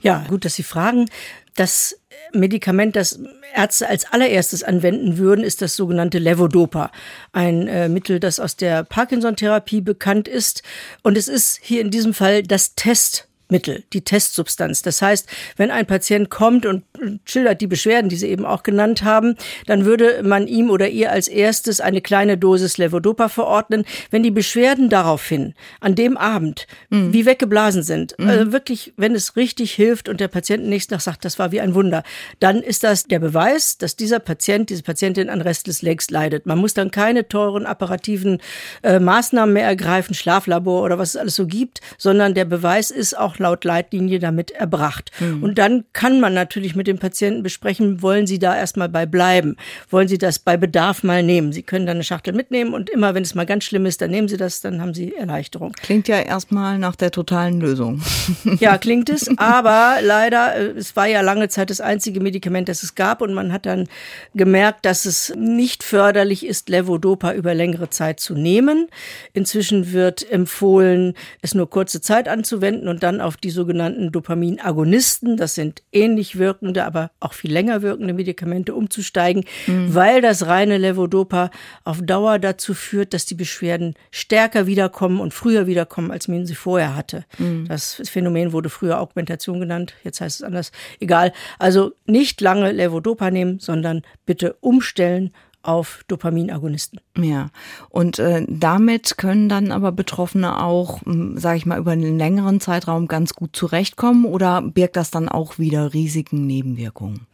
Ja, 0.00 0.24
gut, 0.28 0.44
dass 0.44 0.54
Sie 0.54 0.62
fragen. 0.62 1.06
Das 1.54 1.98
Medikament, 2.32 2.96
das 2.96 3.18
Ärzte 3.54 3.88
als 3.88 4.12
allererstes 4.12 4.62
anwenden 4.62 5.16
würden, 5.16 5.44
ist 5.44 5.62
das 5.62 5.74
sogenannte 5.74 6.18
Levodopa. 6.18 6.92
Ein 7.32 7.66
äh, 7.66 7.88
Mittel, 7.88 8.20
das 8.20 8.38
aus 8.38 8.56
der 8.56 8.84
Parkinson-Therapie 8.84 9.80
bekannt 9.80 10.28
ist. 10.28 10.62
Und 11.02 11.16
es 11.16 11.28
ist 11.28 11.58
hier 11.62 11.80
in 11.80 11.90
diesem 11.90 12.14
Fall 12.14 12.42
das 12.42 12.74
Test 12.74 13.28
Mittel, 13.48 13.84
die 13.92 14.02
Testsubstanz. 14.02 14.82
Das 14.82 15.00
heißt, 15.00 15.28
wenn 15.56 15.70
ein 15.70 15.86
Patient 15.86 16.30
kommt 16.30 16.66
und 16.66 16.82
schildert 17.24 17.60
die 17.60 17.66
Beschwerden, 17.66 18.08
die 18.08 18.16
Sie 18.16 18.28
eben 18.28 18.44
auch 18.44 18.62
genannt 18.62 19.04
haben, 19.04 19.36
dann 19.66 19.84
würde 19.84 20.22
man 20.22 20.48
ihm 20.48 20.70
oder 20.70 20.88
ihr 20.88 21.12
als 21.12 21.28
erstes 21.28 21.80
eine 21.80 22.00
kleine 22.00 22.38
Dosis 22.38 22.76
Levodopa 22.78 23.28
verordnen. 23.28 23.84
Wenn 24.10 24.22
die 24.22 24.30
Beschwerden 24.30 24.88
daraufhin 24.88 25.54
an 25.80 25.94
dem 25.94 26.16
Abend 26.16 26.66
mhm. 26.90 27.12
wie 27.12 27.26
weggeblasen 27.26 27.82
sind, 27.82 28.18
mhm. 28.18 28.28
also 28.28 28.52
wirklich, 28.52 28.92
wenn 28.96 29.14
es 29.14 29.36
richtig 29.36 29.72
hilft 29.72 30.08
und 30.08 30.20
der 30.20 30.28
Patient 30.28 30.66
nächsten 30.66 30.94
Tag 30.94 31.02
sagt, 31.02 31.24
das 31.24 31.38
war 31.38 31.52
wie 31.52 31.60
ein 31.60 31.74
Wunder, 31.74 32.02
dann 32.40 32.62
ist 32.62 32.82
das 32.82 33.04
der 33.04 33.20
Beweis, 33.20 33.78
dass 33.78 33.96
dieser 33.96 34.18
Patient, 34.18 34.70
diese 34.70 34.82
Patientin 34.82 35.28
an 35.28 35.40
Restless 35.40 35.82
Legs 35.82 36.10
leidet. 36.10 36.46
Man 36.46 36.58
muss 36.58 36.74
dann 36.74 36.90
keine 36.90 37.28
teuren 37.28 37.66
apparativen 37.66 38.40
äh, 38.82 38.98
Maßnahmen 38.98 39.52
mehr 39.52 39.66
ergreifen, 39.66 40.14
Schlaflabor 40.14 40.82
oder 40.82 40.98
was 40.98 41.10
es 41.10 41.16
alles 41.16 41.36
so 41.36 41.46
gibt, 41.46 41.80
sondern 41.98 42.34
der 42.34 42.44
Beweis 42.44 42.90
ist 42.90 43.16
auch 43.16 43.35
laut 43.38 43.64
Leitlinie 43.64 44.18
damit 44.18 44.50
erbracht. 44.50 45.10
Mhm. 45.20 45.42
Und 45.42 45.58
dann 45.58 45.84
kann 45.92 46.20
man 46.20 46.34
natürlich 46.34 46.74
mit 46.74 46.86
dem 46.86 46.98
Patienten 46.98 47.42
besprechen, 47.42 48.02
wollen 48.02 48.26
Sie 48.26 48.38
da 48.38 48.56
erstmal 48.56 48.88
bei 48.88 49.06
bleiben? 49.06 49.56
Wollen 49.90 50.08
Sie 50.08 50.18
das 50.18 50.38
bei 50.38 50.56
Bedarf 50.56 51.02
mal 51.02 51.22
nehmen? 51.22 51.52
Sie 51.52 51.62
können 51.62 51.86
dann 51.86 51.96
eine 51.96 52.04
Schachtel 52.04 52.34
mitnehmen 52.34 52.74
und 52.74 52.90
immer, 52.90 53.14
wenn 53.14 53.22
es 53.22 53.34
mal 53.34 53.46
ganz 53.46 53.64
schlimm 53.64 53.86
ist, 53.86 54.00
dann 54.00 54.10
nehmen 54.10 54.28
Sie 54.28 54.36
das, 54.36 54.60
dann 54.60 54.80
haben 54.80 54.94
Sie 54.94 55.14
Erleichterung. 55.14 55.72
Klingt 55.82 56.08
ja 56.08 56.20
erstmal 56.20 56.78
nach 56.78 56.96
der 56.96 57.10
totalen 57.10 57.60
Lösung. 57.60 58.02
Ja, 58.60 58.78
klingt 58.78 59.10
es, 59.10 59.28
aber 59.38 59.98
leider, 60.00 60.56
äh, 60.56 60.78
es 60.78 60.96
war 60.96 61.06
ja 61.06 61.20
lange 61.20 61.48
Zeit 61.48 61.68
das 61.68 61.80
einzige 61.80 62.20
Medikament, 62.20 62.68
das 62.68 62.82
es 62.82 62.94
gab 62.94 63.20
und 63.20 63.34
man 63.34 63.52
hat 63.52 63.66
dann 63.66 63.88
gemerkt, 64.34 64.84
dass 64.84 65.04
es 65.04 65.32
nicht 65.36 65.82
förderlich 65.82 66.46
ist, 66.46 66.68
Levodopa 66.68 67.32
über 67.32 67.54
längere 67.54 67.90
Zeit 67.90 68.20
zu 68.20 68.34
nehmen. 68.34 68.88
Inzwischen 69.32 69.92
wird 69.92 70.28
empfohlen, 70.30 71.14
es 71.42 71.54
nur 71.54 71.68
kurze 71.68 72.00
Zeit 72.00 72.28
anzuwenden 72.28 72.88
und 72.88 73.02
dann 73.02 73.20
auf 73.26 73.36
die 73.36 73.50
sogenannten 73.50 74.12
Dopaminagonisten, 74.12 75.36
das 75.36 75.56
sind 75.56 75.82
ähnlich 75.92 76.38
wirkende, 76.38 76.84
aber 76.84 77.10
auch 77.18 77.32
viel 77.32 77.52
länger 77.52 77.82
wirkende 77.82 78.14
Medikamente 78.14 78.72
umzusteigen, 78.74 79.44
mhm. 79.66 79.92
weil 79.94 80.20
das 80.22 80.46
reine 80.46 80.78
Levodopa 80.78 81.50
auf 81.82 82.00
Dauer 82.02 82.38
dazu 82.38 82.72
führt, 82.72 83.12
dass 83.12 83.26
die 83.26 83.34
Beschwerden 83.34 83.94
stärker 84.12 84.68
wiederkommen 84.68 85.18
und 85.20 85.34
früher 85.34 85.66
wiederkommen, 85.66 86.12
als 86.12 86.28
man 86.28 86.46
sie 86.46 86.54
vorher 86.54 86.94
hatte. 86.94 87.24
Mhm. 87.38 87.66
Das 87.66 88.00
Phänomen 88.08 88.52
wurde 88.52 88.70
früher 88.70 89.00
Augmentation 89.00 89.58
genannt, 89.58 89.94
jetzt 90.04 90.20
heißt 90.20 90.40
es 90.40 90.46
anders. 90.46 90.70
Egal. 91.00 91.32
Also 91.58 91.92
nicht 92.06 92.40
lange 92.40 92.70
Levodopa 92.70 93.32
nehmen, 93.32 93.58
sondern 93.58 94.02
bitte 94.24 94.54
umstellen 94.60 95.32
auf 95.66 96.04
Dopaminagonisten. 96.08 97.00
Ja, 97.16 97.50
und 97.90 98.18
äh, 98.18 98.44
damit 98.48 99.18
können 99.18 99.48
dann 99.48 99.72
aber 99.72 99.92
Betroffene 99.92 100.62
auch, 100.62 101.02
hm, 101.02 101.38
sage 101.38 101.58
ich 101.58 101.66
mal, 101.66 101.78
über 101.78 101.92
einen 101.92 102.18
längeren 102.18 102.60
Zeitraum 102.60 103.08
ganz 103.08 103.34
gut 103.34 103.56
zurechtkommen 103.56 104.24
oder 104.24 104.62
birgt 104.62 104.96
das 104.96 105.10
dann 105.10 105.28
auch 105.28 105.58
wieder 105.58 105.92
Risiken, 105.92 106.46
Nebenwirkungen? 106.46 107.26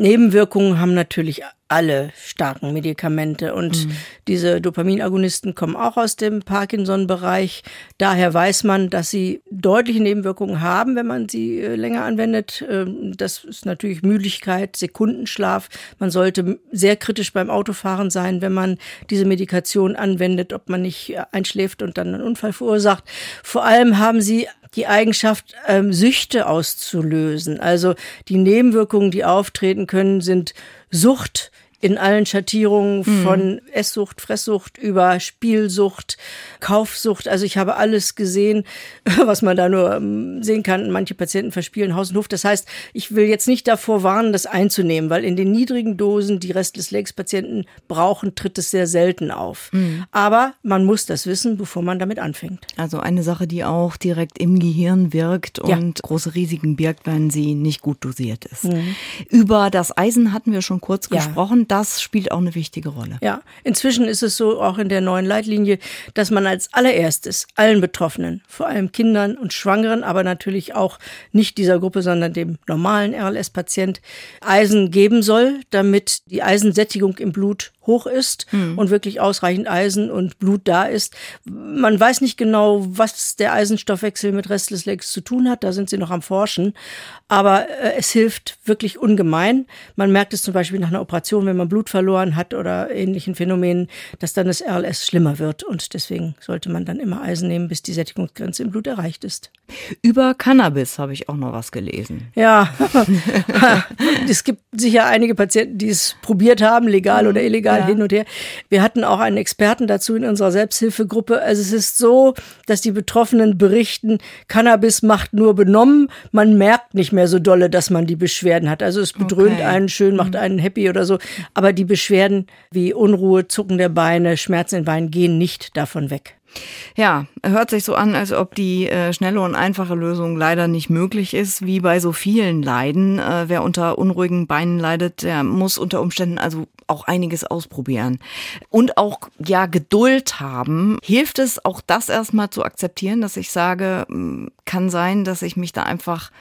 Nebenwirkungen 0.00 0.80
haben 0.80 0.94
natürlich 0.94 1.42
alle 1.70 2.10
starken 2.16 2.72
Medikamente. 2.72 3.54
Und 3.54 3.86
mhm. 3.86 3.92
diese 4.26 4.60
Dopaminagonisten 4.60 5.54
kommen 5.54 5.76
auch 5.76 5.96
aus 5.96 6.16
dem 6.16 6.40
Parkinson-Bereich. 6.40 7.62
Daher 7.96 8.34
weiß 8.34 8.64
man, 8.64 8.90
dass 8.90 9.10
sie 9.10 9.42
deutliche 9.50 10.02
Nebenwirkungen 10.02 10.62
haben, 10.62 10.96
wenn 10.96 11.06
man 11.06 11.28
sie 11.28 11.60
äh, 11.60 11.76
länger 11.76 12.04
anwendet. 12.04 12.64
Ähm, 12.68 13.16
das 13.16 13.44
ist 13.44 13.66
natürlich 13.66 14.02
Müdigkeit, 14.02 14.74
Sekundenschlaf. 14.74 15.68
Man 15.98 16.10
sollte 16.10 16.58
sehr 16.72 16.96
kritisch 16.96 17.32
beim 17.32 17.50
Autofahren 17.50 18.10
sein, 18.10 18.42
wenn 18.42 18.52
man 18.52 18.78
diese 19.10 19.24
Medikation 19.24 19.94
anwendet, 19.94 20.52
ob 20.52 20.68
man 20.68 20.82
nicht 20.82 21.10
äh, 21.10 21.22
einschläft 21.30 21.82
und 21.82 21.98
dann 21.98 22.14
einen 22.14 22.24
Unfall 22.24 22.52
verursacht. 22.52 23.04
Vor 23.44 23.64
allem 23.64 23.98
haben 23.98 24.20
sie 24.20 24.48
die 24.76 24.86
Eigenschaft, 24.86 25.54
ähm, 25.66 25.92
Süchte 25.92 26.46
auszulösen. 26.46 27.60
Also 27.60 27.94
die 28.28 28.36
Nebenwirkungen, 28.36 29.10
die 29.10 29.24
auftreten 29.24 29.86
können, 29.86 30.20
sind 30.20 30.54
Sucht, 30.90 31.50
in 31.80 31.96
allen 31.96 32.26
Schattierungen 32.26 32.98
mhm. 32.98 33.22
von 33.24 33.60
Esssucht, 33.72 34.20
Fresssucht 34.20 34.76
über 34.76 35.18
Spielsucht, 35.18 36.18
Kaufsucht. 36.60 37.26
Also 37.26 37.46
ich 37.46 37.56
habe 37.56 37.76
alles 37.76 38.14
gesehen, 38.14 38.64
was 39.24 39.40
man 39.40 39.56
da 39.56 39.68
nur 39.68 39.96
ähm, 39.96 40.42
sehen 40.42 40.62
kann. 40.62 40.90
Manche 40.90 41.14
Patienten 41.14 41.52
verspielen 41.52 41.94
Haus 41.94 42.10
und 42.10 42.18
Hof. 42.18 42.28
Das 42.28 42.44
heißt, 42.44 42.68
ich 42.92 43.14
will 43.14 43.24
jetzt 43.24 43.48
nicht 43.48 43.66
davor 43.66 44.02
warnen, 44.02 44.32
das 44.32 44.44
einzunehmen, 44.44 45.08
weil 45.08 45.24
in 45.24 45.36
den 45.36 45.52
niedrigen 45.52 45.96
Dosen, 45.96 46.38
die 46.38 46.52
Restless 46.52 46.90
Legs 46.90 47.14
Patienten 47.14 47.64
brauchen, 47.88 48.34
tritt 48.34 48.58
es 48.58 48.70
sehr 48.70 48.86
selten 48.86 49.30
auf. 49.30 49.70
Mhm. 49.72 50.04
Aber 50.12 50.52
man 50.62 50.84
muss 50.84 51.06
das 51.06 51.26
wissen, 51.26 51.56
bevor 51.56 51.82
man 51.82 51.98
damit 51.98 52.18
anfängt. 52.18 52.66
Also 52.76 53.00
eine 53.00 53.22
Sache, 53.22 53.46
die 53.46 53.64
auch 53.64 53.96
direkt 53.96 54.38
im 54.38 54.58
Gehirn 54.58 55.14
wirkt 55.14 55.58
und 55.58 55.70
ja. 55.70 56.02
große 56.02 56.34
Risiken 56.34 56.76
birgt, 56.76 57.06
wenn 57.06 57.30
sie 57.30 57.54
nicht 57.54 57.80
gut 57.80 58.04
dosiert 58.04 58.44
ist. 58.44 58.64
Mhm. 58.64 58.94
Über 59.30 59.70
das 59.70 59.96
Eisen 59.96 60.34
hatten 60.34 60.52
wir 60.52 60.60
schon 60.60 60.82
kurz 60.82 61.08
ja. 61.08 61.16
gesprochen 61.16 61.68
das 61.70 62.02
spielt 62.02 62.32
auch 62.32 62.38
eine 62.38 62.54
wichtige 62.54 62.88
Rolle. 62.88 63.18
Ja, 63.22 63.42
inzwischen 63.62 64.06
ist 64.06 64.22
es 64.22 64.36
so 64.36 64.60
auch 64.60 64.78
in 64.78 64.88
der 64.88 65.00
neuen 65.00 65.24
Leitlinie, 65.24 65.78
dass 66.14 66.30
man 66.32 66.46
als 66.46 66.72
allererstes 66.72 67.46
allen 67.54 67.80
Betroffenen, 67.80 68.42
vor 68.48 68.66
allem 68.66 68.90
Kindern 68.90 69.36
und 69.36 69.52
Schwangeren, 69.52 70.02
aber 70.02 70.24
natürlich 70.24 70.74
auch 70.74 70.98
nicht 71.30 71.58
dieser 71.58 71.78
Gruppe, 71.78 72.02
sondern 72.02 72.32
dem 72.32 72.58
normalen 72.66 73.14
RLS-Patient 73.14 74.00
Eisen 74.40 74.90
geben 74.90 75.22
soll, 75.22 75.60
damit 75.70 76.22
die 76.26 76.42
Eisensättigung 76.42 77.18
im 77.18 77.30
Blut 77.30 77.72
hoch 77.86 78.06
ist 78.06 78.46
mhm. 78.52 78.78
und 78.78 78.90
wirklich 78.90 79.20
ausreichend 79.20 79.68
Eisen 79.68 80.10
und 80.10 80.38
Blut 80.38 80.62
da 80.64 80.84
ist. 80.84 81.16
Man 81.44 81.98
weiß 81.98 82.20
nicht 82.20 82.36
genau, 82.36 82.86
was 82.86 83.36
der 83.36 83.52
Eisenstoffwechsel 83.52 84.32
mit 84.32 84.48
Restless 84.48 84.84
Legs 84.84 85.10
zu 85.12 85.20
tun 85.20 85.48
hat. 85.48 85.64
Da 85.64 85.72
sind 85.72 85.90
sie 85.90 85.98
noch 85.98 86.10
am 86.10 86.22
Forschen. 86.22 86.74
Aber 87.28 87.68
äh, 87.68 87.94
es 87.96 88.10
hilft 88.10 88.58
wirklich 88.64 88.98
ungemein. 88.98 89.66
Man 89.96 90.12
merkt 90.12 90.34
es 90.34 90.42
zum 90.42 90.54
Beispiel 90.54 90.78
nach 90.78 90.88
einer 90.88 91.00
Operation, 91.00 91.46
wenn 91.46 91.56
man 91.56 91.59
Blut 91.66 91.90
verloren 91.90 92.36
hat 92.36 92.54
oder 92.54 92.90
ähnlichen 92.90 93.34
Phänomenen, 93.34 93.88
dass 94.18 94.32
dann 94.32 94.46
das 94.46 94.62
RLS 94.62 95.06
schlimmer 95.06 95.38
wird. 95.38 95.62
Und 95.62 95.94
deswegen 95.94 96.34
sollte 96.40 96.70
man 96.70 96.84
dann 96.84 96.98
immer 96.98 97.22
Eisen 97.22 97.48
nehmen, 97.48 97.68
bis 97.68 97.82
die 97.82 97.92
Sättigungsgrenze 97.92 98.62
im 98.62 98.70
Blut 98.70 98.86
erreicht 98.86 99.24
ist. 99.24 99.50
Über 100.02 100.34
Cannabis 100.34 100.98
habe 100.98 101.12
ich 101.12 101.28
auch 101.28 101.36
noch 101.36 101.52
was 101.52 101.72
gelesen. 101.72 102.28
Ja, 102.34 102.72
es 104.28 104.44
gibt 104.44 104.62
sicher 104.72 105.06
einige 105.06 105.34
Patienten, 105.34 105.78
die 105.78 105.88
es 105.88 106.16
probiert 106.22 106.62
haben, 106.62 106.88
legal 106.88 107.26
oder 107.26 107.42
illegal 107.42 107.80
ja. 107.80 107.86
hin 107.86 108.02
und 108.02 108.12
her. 108.12 108.24
Wir 108.68 108.82
hatten 108.82 109.04
auch 109.04 109.20
einen 109.20 109.36
Experten 109.36 109.86
dazu 109.86 110.16
in 110.16 110.24
unserer 110.24 110.50
Selbsthilfegruppe. 110.52 111.40
Also 111.40 111.62
es 111.62 111.72
ist 111.72 111.98
so, 111.98 112.34
dass 112.66 112.80
die 112.80 112.92
Betroffenen 112.92 113.58
berichten, 113.58 114.18
Cannabis 114.48 115.02
macht 115.02 115.32
nur 115.32 115.54
benommen. 115.54 116.08
Man 116.32 116.56
merkt 116.58 116.94
nicht 116.94 117.12
mehr 117.12 117.28
so 117.28 117.38
dolle, 117.38 117.70
dass 117.70 117.90
man 117.90 118.06
die 118.06 118.16
Beschwerden 118.16 118.68
hat. 118.70 118.82
Also 118.82 119.00
es 119.00 119.12
bedröhnt 119.12 119.54
okay. 119.54 119.64
einen 119.64 119.88
schön, 119.88 120.16
macht 120.16 120.32
mhm. 120.32 120.40
einen 120.40 120.58
happy 120.58 120.88
oder 120.88 121.04
so. 121.04 121.18
Aber 121.54 121.72
die 121.72 121.84
Beschwerden 121.84 122.46
wie 122.70 122.92
Unruhe, 122.94 123.48
Zucken 123.48 123.78
der 123.78 123.88
Beine, 123.88 124.36
Schmerzen 124.36 124.76
in 124.76 124.80
den 124.82 124.86
Beinen 124.86 125.10
gehen 125.10 125.38
nicht 125.38 125.76
davon 125.76 126.10
weg. 126.10 126.36
Ja, 126.96 127.26
hört 127.44 127.70
sich 127.70 127.84
so 127.84 127.94
an, 127.94 128.14
als 128.14 128.32
ob 128.32 128.54
die 128.54 128.88
äh, 128.88 129.12
schnelle 129.12 129.40
und 129.40 129.54
einfache 129.54 129.94
Lösung 129.94 130.36
leider 130.36 130.66
nicht 130.66 130.90
möglich 130.90 131.34
ist, 131.34 131.64
wie 131.64 131.80
bei 131.80 132.00
so 132.00 132.12
vielen 132.12 132.62
Leiden. 132.62 133.18
Äh, 133.18 133.44
wer 133.48 133.62
unter 133.62 133.98
unruhigen 133.98 134.46
Beinen 134.46 134.78
leidet, 134.78 135.22
der 135.22 135.44
muss 135.44 135.78
unter 135.78 136.00
Umständen 136.00 136.38
also 136.38 136.66
auch 136.88 137.04
einiges 137.04 137.44
ausprobieren. 137.44 138.18
Und 138.68 138.96
auch, 138.96 139.20
ja, 139.38 139.66
Geduld 139.66 140.40
haben. 140.40 140.98
Hilft 141.04 141.38
es 141.38 141.64
auch 141.64 141.80
das 141.86 142.08
erstmal 142.08 142.50
zu 142.50 142.64
akzeptieren, 142.64 143.20
dass 143.20 143.36
ich 143.36 143.52
sage, 143.52 144.06
hm, 144.08 144.50
kann 144.64 144.90
sein, 144.90 145.24
dass 145.24 145.42
ich 145.42 145.56
mich 145.56 145.72
da 145.72 145.84
einfach 145.84 146.32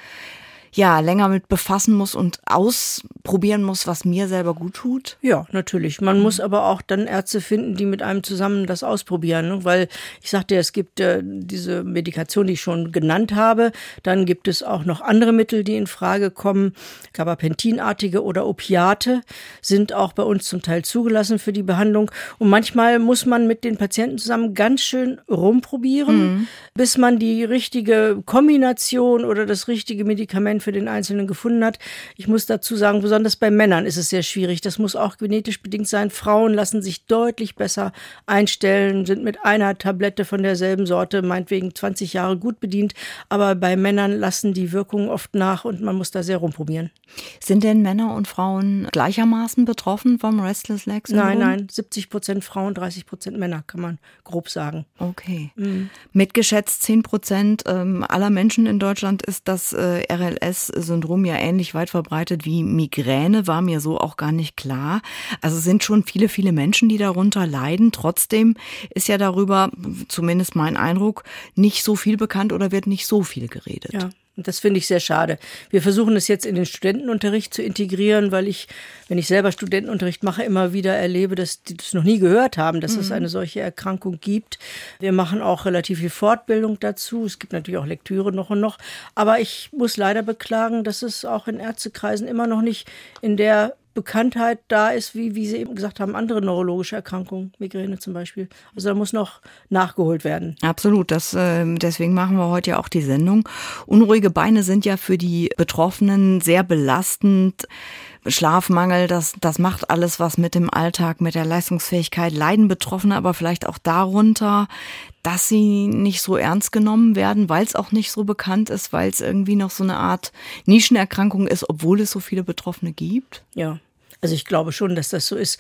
ja 0.74 1.00
länger 1.00 1.30
mit 1.30 1.48
befassen 1.48 1.94
muss 1.94 2.16
und 2.16 2.40
ausprobieren 2.46 3.64
muss, 3.64 3.88
was 3.88 4.06
mir 4.06 4.28
selber 4.28 4.54
gut 4.54 4.76
tut? 4.76 5.18
Ja, 5.22 5.46
natürlich. 5.52 6.02
Man 6.02 6.18
mhm. 6.18 6.24
muss 6.24 6.40
aber 6.40 6.66
auch 6.66 6.82
dann 6.82 7.08
Ärzte 7.08 7.42
finden, 7.42 7.76
die 7.76 7.86
mit 7.86 8.02
einem 8.02 8.24
zusammen 8.24 8.66
das 8.66 8.84
ausprobieren, 8.84 9.48
ne? 9.48 9.64
weil 9.64 9.88
ich 10.22 10.30
sagte, 10.30 10.56
es 10.56 10.74
gibt 10.74 11.00
äh, 11.00 11.22
diese 11.24 11.84
Medikation, 11.84 12.48
die 12.48 12.54
ich 12.54 12.62
schon 12.62 12.92
genannt 12.92 13.34
habe. 13.34 13.72
Dann 14.04 14.26
gibt 14.26 14.48
es 14.48 14.64
auch 14.64 14.86
noch 14.86 15.02
andere 15.02 15.32
Mittel, 15.32 15.64
die 15.64 15.76
in 15.76 15.88
Frage 15.88 16.32
kommen. 16.32 16.74
Gabapentinartige 17.14 18.24
oder 18.24 18.46
Opiate 18.46 19.22
sind 19.62 19.94
auch 19.94 20.14
bei 20.14 20.24
uns 20.24 20.46
zum 20.46 20.62
Teil 20.62 20.84
zugelassen 20.84 21.40
für 21.40 21.54
die 21.54 21.64
Behandlung. 21.64 22.12
Und 22.38 22.50
manchmal 22.50 23.00
muss 23.00 23.26
man 23.26 23.48
mit 23.48 23.64
den 23.64 23.78
Patienten 23.78 24.18
zusammen 24.18 24.54
ganz 24.54 24.82
schön 24.82 25.20
rumprobieren, 25.30 26.18
mhm. 26.18 26.48
bis 26.74 26.98
man 26.98 27.20
die 27.20 27.44
richtige 27.44 28.22
Kombination 28.26 29.26
oder 29.26 29.46
das 29.46 29.68
richtige 29.68 30.06
Medikament 30.06 30.59
für 30.60 30.72
den 30.72 30.88
Einzelnen 30.88 31.28
gefunden 31.28 31.64
hat. 31.64 31.80
Ich 32.16 32.28
muss 32.28 32.46
dazu 32.46 32.76
sagen, 32.76 33.02
besonders 33.02 33.36
bei 33.36 33.52
Männern 33.52 33.86
ist 33.86 33.98
es 33.98 34.10
sehr 34.10 34.24
schwierig. 34.24 34.62
Das 34.62 34.80
muss 34.80 34.96
auch 34.96 35.18
genetisch 35.18 35.62
bedingt 35.62 35.88
sein. 35.88 36.10
Frauen 36.10 36.54
lassen 36.54 36.82
sich 36.82 37.06
deutlich 37.06 37.56
besser 37.56 37.92
einstellen, 38.26 39.06
sind 39.06 39.24
mit 39.24 39.44
einer 39.44 39.78
Tablette 39.78 40.26
von 40.26 40.44
derselben 40.44 40.86
Sorte 40.86 41.22
meinetwegen 41.22 41.74
20 41.74 42.14
Jahre 42.14 42.38
gut 42.38 42.60
bedient. 42.60 42.94
Aber 43.30 43.56
bei 43.56 43.76
Männern 43.76 44.12
lassen 44.12 44.54
die 44.54 44.72
Wirkungen 44.72 45.10
oft 45.10 45.36
nach 45.36 45.66
und 45.66 45.82
man 45.82 45.96
muss 45.96 46.12
da 46.12 46.24
sehr 46.24 46.38
rumprobieren. 46.38 46.92
Sind 47.40 47.64
denn 47.64 47.82
Männer 47.82 48.14
und 48.16 48.28
Frauen 48.28 48.88
gleichermaßen 48.92 49.66
betroffen 49.66 50.20
vom 50.20 50.40
Restless 50.40 50.86
Leg 50.86 51.08
Syndrom? 51.08 51.28
Nein, 51.28 51.40
nein, 51.40 51.68
70 51.70 52.10
Prozent 52.10 52.44
Frauen, 52.44 52.74
30 52.74 53.06
Prozent 53.06 53.38
Männer, 53.38 53.64
kann 53.66 53.82
man 53.82 54.00
grob 54.24 54.50
sagen. 54.50 54.86
Okay. 54.98 55.52
Mhm. 55.56 55.90
Mitgeschätzt 56.14 56.84
10 56.84 57.04
Prozent 57.04 57.64
ähm, 57.68 58.06
aller 58.08 58.30
Menschen 58.30 58.66
in 58.66 58.80
Deutschland 58.80 59.24
ist 59.24 59.48
das 59.48 59.74
äh, 59.74 60.02
RLS-Syndrom 60.50 61.26
ja 61.26 61.36
ähnlich 61.36 61.74
weit 61.74 61.90
verbreitet 61.90 62.46
wie 62.46 62.64
Migräne, 62.64 63.48
war 63.48 63.62
mir 63.62 63.80
so 63.80 64.00
auch 64.00 64.18
gar 64.18 64.32
nicht 64.32 64.58
klar. 64.58 65.02
Also 65.42 65.60
sind 65.60 65.84
schon 65.84 66.04
viele, 66.04 66.30
viele 66.30 66.52
Menschen, 66.52 66.90
die 66.90 66.98
darunter 66.98 67.46
leiden. 67.48 67.92
Trotzdem 67.92 68.56
ist 68.94 69.08
ja 69.08 69.18
darüber, 69.18 69.70
zumindest 70.08 70.56
mein 70.56 70.78
Eindruck, 70.78 71.24
nicht 71.56 71.84
so 71.84 71.96
viel 71.96 72.18
bekannt 72.18 72.54
oder 72.54 72.72
wird 72.72 72.88
nicht 72.88 73.08
so 73.08 73.24
viel 73.24 73.48
geredet. 73.48 73.94
Ja. 73.94 74.10
Und 74.40 74.48
das 74.48 74.60
finde 74.60 74.78
ich 74.78 74.88
sehr 74.88 75.02
schade. 75.02 75.38
Wir 75.70 75.82
versuchen 75.82 76.16
es 76.16 76.30
jetzt 76.30 76.46
in 76.46 76.56
den 76.56 76.66
Studentenunterricht 76.66 77.54
zu 77.54 77.62
integrieren, 77.62 78.32
weil 78.32 78.48
ich, 78.48 78.70
wenn 79.10 79.18
ich 79.18 79.28
selber 79.28 79.52
Studentenunterricht 79.52 80.24
mache, 80.24 80.44
immer 80.44 80.72
wieder 80.72 80.96
erlebe, 80.96 81.36
dass 81.36 81.62
die 81.62 81.76
das 81.76 81.94
noch 81.94 82.06
nie 82.06 82.20
gehört 82.20 82.58
haben, 82.58 82.80
dass 82.80 82.94
mhm. 82.94 83.02
es 83.02 83.12
eine 83.12 83.28
solche 83.28 83.60
Erkrankung 83.60 84.22
gibt. 84.22 84.58
Wir 85.02 85.12
machen 85.12 85.42
auch 85.42 85.66
relativ 85.66 86.00
viel 86.00 86.10
Fortbildung 86.10 86.80
dazu. 86.80 87.26
Es 87.26 87.38
gibt 87.38 87.52
natürlich 87.52 87.80
auch 87.80 87.86
Lektüre 87.86 88.32
noch 88.32 88.50
und 88.50 88.62
noch. 88.62 88.78
Aber 89.14 89.42
ich 89.42 89.72
muss 89.74 89.98
leider 89.98 90.24
beklagen, 90.24 90.86
dass 90.86 91.02
es 91.02 91.26
auch 91.26 91.50
in 91.50 91.60
Ärztekreisen 91.60 92.26
immer 92.26 92.48
noch 92.48 92.62
nicht 92.62 92.90
in 93.20 93.36
der 93.36 93.76
Bekanntheit 94.00 94.60
da 94.70 94.92
ist, 94.92 95.14
wie, 95.14 95.36
wie 95.36 95.46
Sie 95.46 95.58
eben 95.58 95.76
gesagt 95.76 96.00
haben, 96.00 96.16
andere 96.16 96.42
neurologische 96.42 96.96
Erkrankungen, 96.96 97.52
Migräne 97.60 98.00
zum 98.00 98.14
Beispiel. 98.14 98.48
Also 98.74 98.88
da 98.88 98.96
muss 98.96 99.12
noch 99.12 99.42
nachgeholt 99.68 100.24
werden. 100.24 100.56
Absolut, 100.62 101.12
das, 101.12 101.34
äh, 101.34 101.66
deswegen 101.76 102.14
machen 102.14 102.38
wir 102.38 102.48
heute 102.48 102.70
ja 102.70 102.80
auch 102.80 102.88
die 102.88 103.02
Sendung. 103.02 103.48
Unruhige 103.88 104.30
Beine 104.30 104.64
sind 104.64 104.86
ja 104.86 104.96
für 104.96 105.18
die 105.18 105.50
Betroffenen 105.58 106.40
sehr 106.40 106.64
belastend. 106.64 107.68
Schlafmangel, 108.26 109.08
das, 109.08 109.34
das 109.42 109.60
macht 109.60 109.90
alles 109.90 110.18
was 110.18 110.38
mit 110.38 110.56
dem 110.56 110.70
Alltag, 110.70 111.20
mit 111.20 111.36
der 111.36 111.46
Leistungsfähigkeit. 111.46 112.32
Leiden 112.32 112.70
Betroffene 112.70 113.18
aber 113.18 113.34
vielleicht 113.34 113.68
auch 113.68 113.78
darunter, 113.78 114.70
dass 115.24 115.50
sie 115.50 115.88
nicht 115.88 116.22
so 116.22 116.38
ernst 116.38 116.72
genommen 116.72 117.18
werden, 117.18 117.50
weil 117.50 117.66
es 117.66 117.76
auch 117.76 117.92
nicht 117.92 118.12
so 118.12 118.24
bekannt 118.24 118.70
ist, 118.70 118.94
weil 118.94 119.10
es 119.10 119.20
irgendwie 119.20 119.58
noch 119.58 119.72
so 119.72 119.84
eine 119.84 119.98
Art 119.98 120.32
Nischenerkrankung 120.66 121.48
ist, 121.48 121.70
obwohl 121.70 122.00
es 122.00 122.12
so 122.12 122.22
viele 122.22 122.44
Betroffene 122.44 122.94
gibt? 122.94 123.44
Ja. 123.56 123.80
Also 124.22 124.36
ich 124.36 124.44
glaube 124.44 124.74
schon, 124.74 124.96
dass 124.96 125.10
das 125.10 125.28
so 125.28 125.36
ist. 125.38 125.60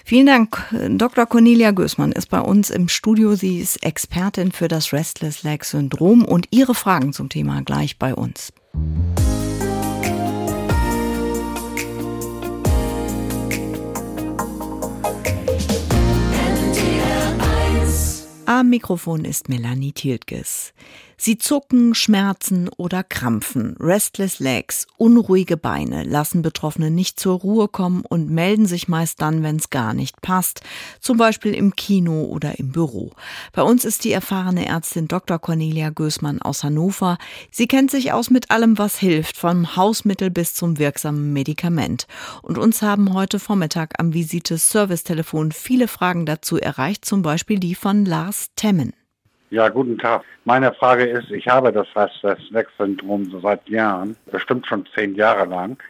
Vielen 0.04 0.26
Dank. 0.26 0.58
Dr. 0.90 1.26
Cornelia 1.26 1.72
Gößmann 1.72 2.12
ist 2.12 2.30
bei 2.30 2.40
uns 2.40 2.70
im 2.70 2.90
Studio. 2.90 3.36
Sie 3.36 3.60
ist 3.60 3.84
Expertin 3.84 4.52
für 4.52 4.68
das 4.68 4.94
Restless 4.94 5.44
Leg 5.44 5.64
Syndrom 5.64 6.26
und 6.26 6.48
ihre 6.52 6.76
Fragen 6.76 7.14
zum 7.14 7.30
Thema 7.30 7.62
gleich 7.62 8.00
bei 8.00 8.16
uns. 8.16 8.52
Am 18.60 18.70
Mikrofon 18.70 19.24
ist 19.24 19.50
Melanie 19.50 19.92
Tiltges. 19.92 20.74
Sie 21.20 21.40
zucken, 21.40 21.96
schmerzen 21.96 22.70
oder 22.78 23.04
krampfen, 23.04 23.76
restless 23.80 24.38
legs, 24.38 24.86
unruhige 24.98 25.58
Beine 25.58 26.04
lassen 26.04 26.44
Betroffene 26.44 26.92
nicht 26.92 27.20
zur 27.20 27.40
Ruhe 27.40 27.68
kommen 27.68 28.04
und 28.08 28.30
melden 28.30 28.68
sich 28.68 28.88
meist 28.88 29.20
dann, 29.20 29.42
wenn 29.42 29.56
es 29.56 29.72
gar 29.72 29.96
nicht 29.96 30.22
passt, 30.22 30.62
zum 31.00 31.18
Beispiel 31.18 31.56
im 31.56 31.76
Kino 31.76 32.26
oder 32.26 32.60
im 32.60 32.72
Büro. 32.72 33.14
Bei 33.52 33.64
uns 33.64 33.84
ist 33.84 34.04
die 34.04 34.12
erfahrene 34.12 34.68
Ärztin 34.68 35.08
Dr. 35.08 35.40
Cornelia 35.40 35.90
Gößmann 35.90 36.40
aus 36.40 36.64
Hannover. 36.64 37.18
Sie 37.50 37.68
kennt 37.68 37.90
sich 37.90 38.14
aus 38.14 38.30
mit 38.30 38.52
allem, 38.52 38.78
was 38.78 39.00
hilft, 39.00 39.38
vom 39.38 39.76
Hausmittel 39.76 40.30
bis 40.30 40.54
zum 40.54 40.78
wirksamen 40.78 41.34
Medikament. 41.34 42.06
Und 42.44 42.60
uns 42.60 42.84
haben 42.84 43.14
heute 43.14 43.40
Vormittag 43.40 44.00
am 44.00 44.14
Visite 44.14 44.60
Servicetelefon 44.60 45.52
viele 45.52 45.88
Fragen 45.88 46.28
dazu 46.28 46.58
erreicht, 46.58 47.06
zum 47.06 47.24
Beispiel 47.24 47.60
die 47.60 47.74
von 47.74 48.06
Lars 48.06 48.50
Temmen. 48.56 48.94
Ja, 49.50 49.70
guten 49.70 49.98
Tag. 49.98 50.26
Meine 50.44 50.74
Frage 50.74 51.06
ist, 51.06 51.32
ich 51.32 51.48
habe 51.48 51.72
das 51.72 51.88
Restless-Legs-Syndrom 51.96 53.40
seit 53.42 53.70
Jahren, 53.70 54.18
bestimmt 54.30 54.68
schon 54.68 54.86
zehn 54.94 55.16
Jahre 55.16 55.46
lang. 55.46 55.82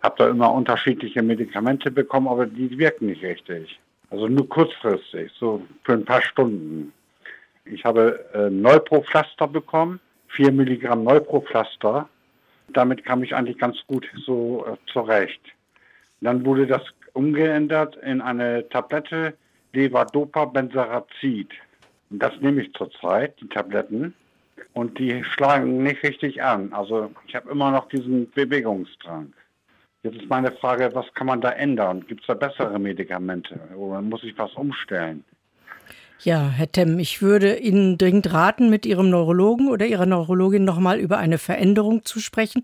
Habe 0.00 0.14
da 0.18 0.28
immer 0.28 0.52
unterschiedliche 0.52 1.20
Medikamente 1.20 1.90
bekommen, 1.90 2.28
aber 2.28 2.46
die 2.46 2.78
wirken 2.78 3.06
nicht 3.06 3.24
richtig. 3.24 3.80
Also 4.10 4.28
nur 4.28 4.48
kurzfristig, 4.48 5.32
so 5.40 5.60
für 5.82 5.94
ein 5.94 6.04
paar 6.04 6.22
Stunden. 6.22 6.92
Ich 7.64 7.84
habe 7.84 8.24
äh, 8.32 8.48
Neuproflaster 8.48 9.48
bekommen, 9.48 9.98
4 10.28 10.52
Milligramm 10.52 11.02
Neuproflaster. 11.02 12.08
Damit 12.68 13.04
kam 13.04 13.24
ich 13.24 13.34
eigentlich 13.34 13.58
ganz 13.58 13.76
gut 13.88 14.06
so 14.24 14.64
äh, 14.68 14.76
zurecht. 14.92 15.40
Dann 16.20 16.44
wurde 16.46 16.68
das 16.68 16.82
umgeändert 17.12 17.96
in 17.96 18.20
eine 18.20 18.68
Tablette 18.68 19.34
Levodopa 19.72 20.44
Benzarazid. 20.44 21.50
Das 22.18 22.32
nehme 22.40 22.62
ich 22.62 22.72
zurzeit, 22.74 23.40
die 23.40 23.48
Tabletten. 23.48 24.14
Und 24.72 24.98
die 24.98 25.24
schlagen 25.24 25.82
nicht 25.82 26.02
richtig 26.02 26.42
an. 26.42 26.72
Also 26.72 27.10
ich 27.26 27.34
habe 27.34 27.50
immer 27.50 27.70
noch 27.70 27.88
diesen 27.88 28.30
Bewegungsdrang. 28.32 29.32
Jetzt 30.02 30.16
ist 30.16 30.28
meine 30.28 30.52
Frage, 30.52 30.90
was 30.94 31.12
kann 31.14 31.26
man 31.26 31.40
da 31.40 31.50
ändern? 31.50 32.04
Gibt 32.06 32.20
es 32.20 32.26
da 32.26 32.34
bessere 32.34 32.78
Medikamente 32.78 33.58
oder 33.76 34.02
muss 34.02 34.22
ich 34.22 34.36
was 34.36 34.52
umstellen? 34.54 35.24
Ja, 36.22 36.48
Herr 36.48 36.70
Temm, 36.70 36.98
ich 36.98 37.20
würde 37.20 37.58
Ihnen 37.58 37.98
dringend 37.98 38.32
raten, 38.32 38.70
mit 38.70 38.86
Ihrem 38.86 39.10
Neurologen 39.10 39.68
oder 39.68 39.84
Ihrer 39.84 40.06
Neurologin 40.06 40.64
nochmal 40.64 40.98
über 40.98 41.18
eine 41.18 41.36
Veränderung 41.36 42.04
zu 42.04 42.18
sprechen, 42.18 42.62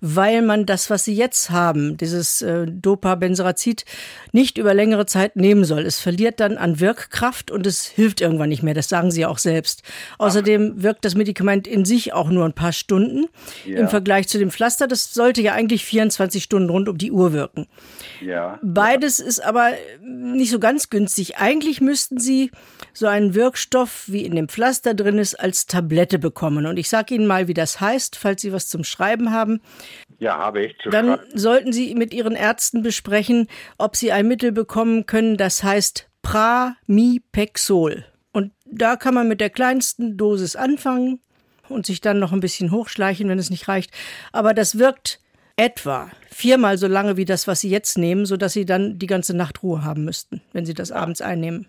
weil 0.00 0.42
man 0.42 0.66
das, 0.66 0.90
was 0.90 1.04
Sie 1.04 1.14
jetzt 1.14 1.50
haben, 1.50 1.96
dieses 1.96 2.42
äh, 2.42 2.66
Dopa-Benzerazid, 2.66 3.84
nicht 4.32 4.58
über 4.58 4.74
längere 4.74 5.06
Zeit 5.06 5.36
nehmen 5.36 5.64
soll. 5.64 5.86
Es 5.86 6.00
verliert 6.00 6.40
dann 6.40 6.58
an 6.58 6.80
Wirkkraft 6.80 7.50
und 7.50 7.66
es 7.66 7.86
hilft 7.86 8.20
irgendwann 8.20 8.50
nicht 8.50 8.62
mehr. 8.62 8.74
Das 8.74 8.88
sagen 8.88 9.10
Sie 9.10 9.24
auch 9.24 9.38
selbst. 9.38 9.82
Außerdem 10.18 10.82
wirkt 10.82 11.04
das 11.04 11.14
Medikament 11.14 11.66
in 11.66 11.86
sich 11.86 12.12
auch 12.12 12.28
nur 12.28 12.44
ein 12.44 12.52
paar 12.52 12.72
Stunden 12.72 13.26
ja. 13.64 13.78
im 13.78 13.88
Vergleich 13.88 14.28
zu 14.28 14.38
dem 14.38 14.50
Pflaster. 14.50 14.86
Das 14.86 15.14
sollte 15.14 15.40
ja 15.40 15.54
eigentlich 15.54 15.84
24 15.84 16.42
Stunden 16.42 16.68
rund 16.68 16.88
um 16.90 16.98
die 16.98 17.12
Uhr 17.12 17.32
wirken. 17.32 17.68
Ja. 18.20 18.58
Beides 18.62 19.18
ist 19.18 19.42
aber 19.42 19.70
nicht 20.02 20.50
so 20.50 20.58
ganz 20.58 20.90
günstig. 20.90 21.38
Eigentlich 21.38 21.80
müssten 21.80 22.18
Sie 22.18 22.50
so 22.98 23.06
einen 23.06 23.34
Wirkstoff, 23.34 24.04
wie 24.08 24.24
in 24.24 24.34
dem 24.34 24.48
Pflaster 24.48 24.92
drin 24.92 25.18
ist, 25.18 25.38
als 25.38 25.66
Tablette 25.66 26.18
bekommen. 26.18 26.66
Und 26.66 26.78
ich 26.78 26.88
sage 26.88 27.14
Ihnen 27.14 27.26
mal, 27.26 27.46
wie 27.46 27.54
das 27.54 27.80
heißt, 27.80 28.16
falls 28.16 28.42
Sie 28.42 28.52
was 28.52 28.68
zum 28.68 28.82
Schreiben 28.84 29.32
haben. 29.32 29.60
Ja, 30.18 30.38
habe 30.38 30.66
ich. 30.66 30.78
Zu 30.82 30.90
Dann 30.90 31.18
sollten 31.32 31.72
Sie 31.72 31.94
mit 31.94 32.12
Ihren 32.12 32.34
Ärzten 32.34 32.82
besprechen, 32.82 33.46
ob 33.78 33.96
Sie 33.96 34.10
ein 34.10 34.26
Mittel 34.26 34.52
bekommen 34.52 35.06
können, 35.06 35.36
das 35.36 35.62
heißt 35.62 36.08
Pramipexol. 36.22 38.04
Und 38.32 38.52
da 38.64 38.96
kann 38.96 39.14
man 39.14 39.28
mit 39.28 39.40
der 39.40 39.50
kleinsten 39.50 40.16
Dosis 40.16 40.56
anfangen 40.56 41.20
und 41.68 41.86
sich 41.86 42.00
dann 42.00 42.18
noch 42.18 42.32
ein 42.32 42.40
bisschen 42.40 42.72
hochschleichen, 42.72 43.28
wenn 43.28 43.38
es 43.38 43.50
nicht 43.50 43.68
reicht. 43.68 43.92
Aber 44.32 44.54
das 44.54 44.78
wirkt 44.78 45.20
etwa 45.56 46.10
viermal 46.30 46.78
so 46.78 46.86
lange 46.86 47.16
wie 47.16 47.24
das, 47.24 47.46
was 47.46 47.60
Sie 47.60 47.70
jetzt 47.70 47.96
nehmen, 47.96 48.26
sodass 48.26 48.52
Sie 48.52 48.64
dann 48.64 48.98
die 48.98 49.06
ganze 49.06 49.34
Nacht 49.34 49.62
Ruhe 49.62 49.84
haben 49.84 50.04
müssten, 50.04 50.42
wenn 50.52 50.66
Sie 50.66 50.74
das 50.74 50.92
abends 50.92 51.20
einnehmen. 51.20 51.66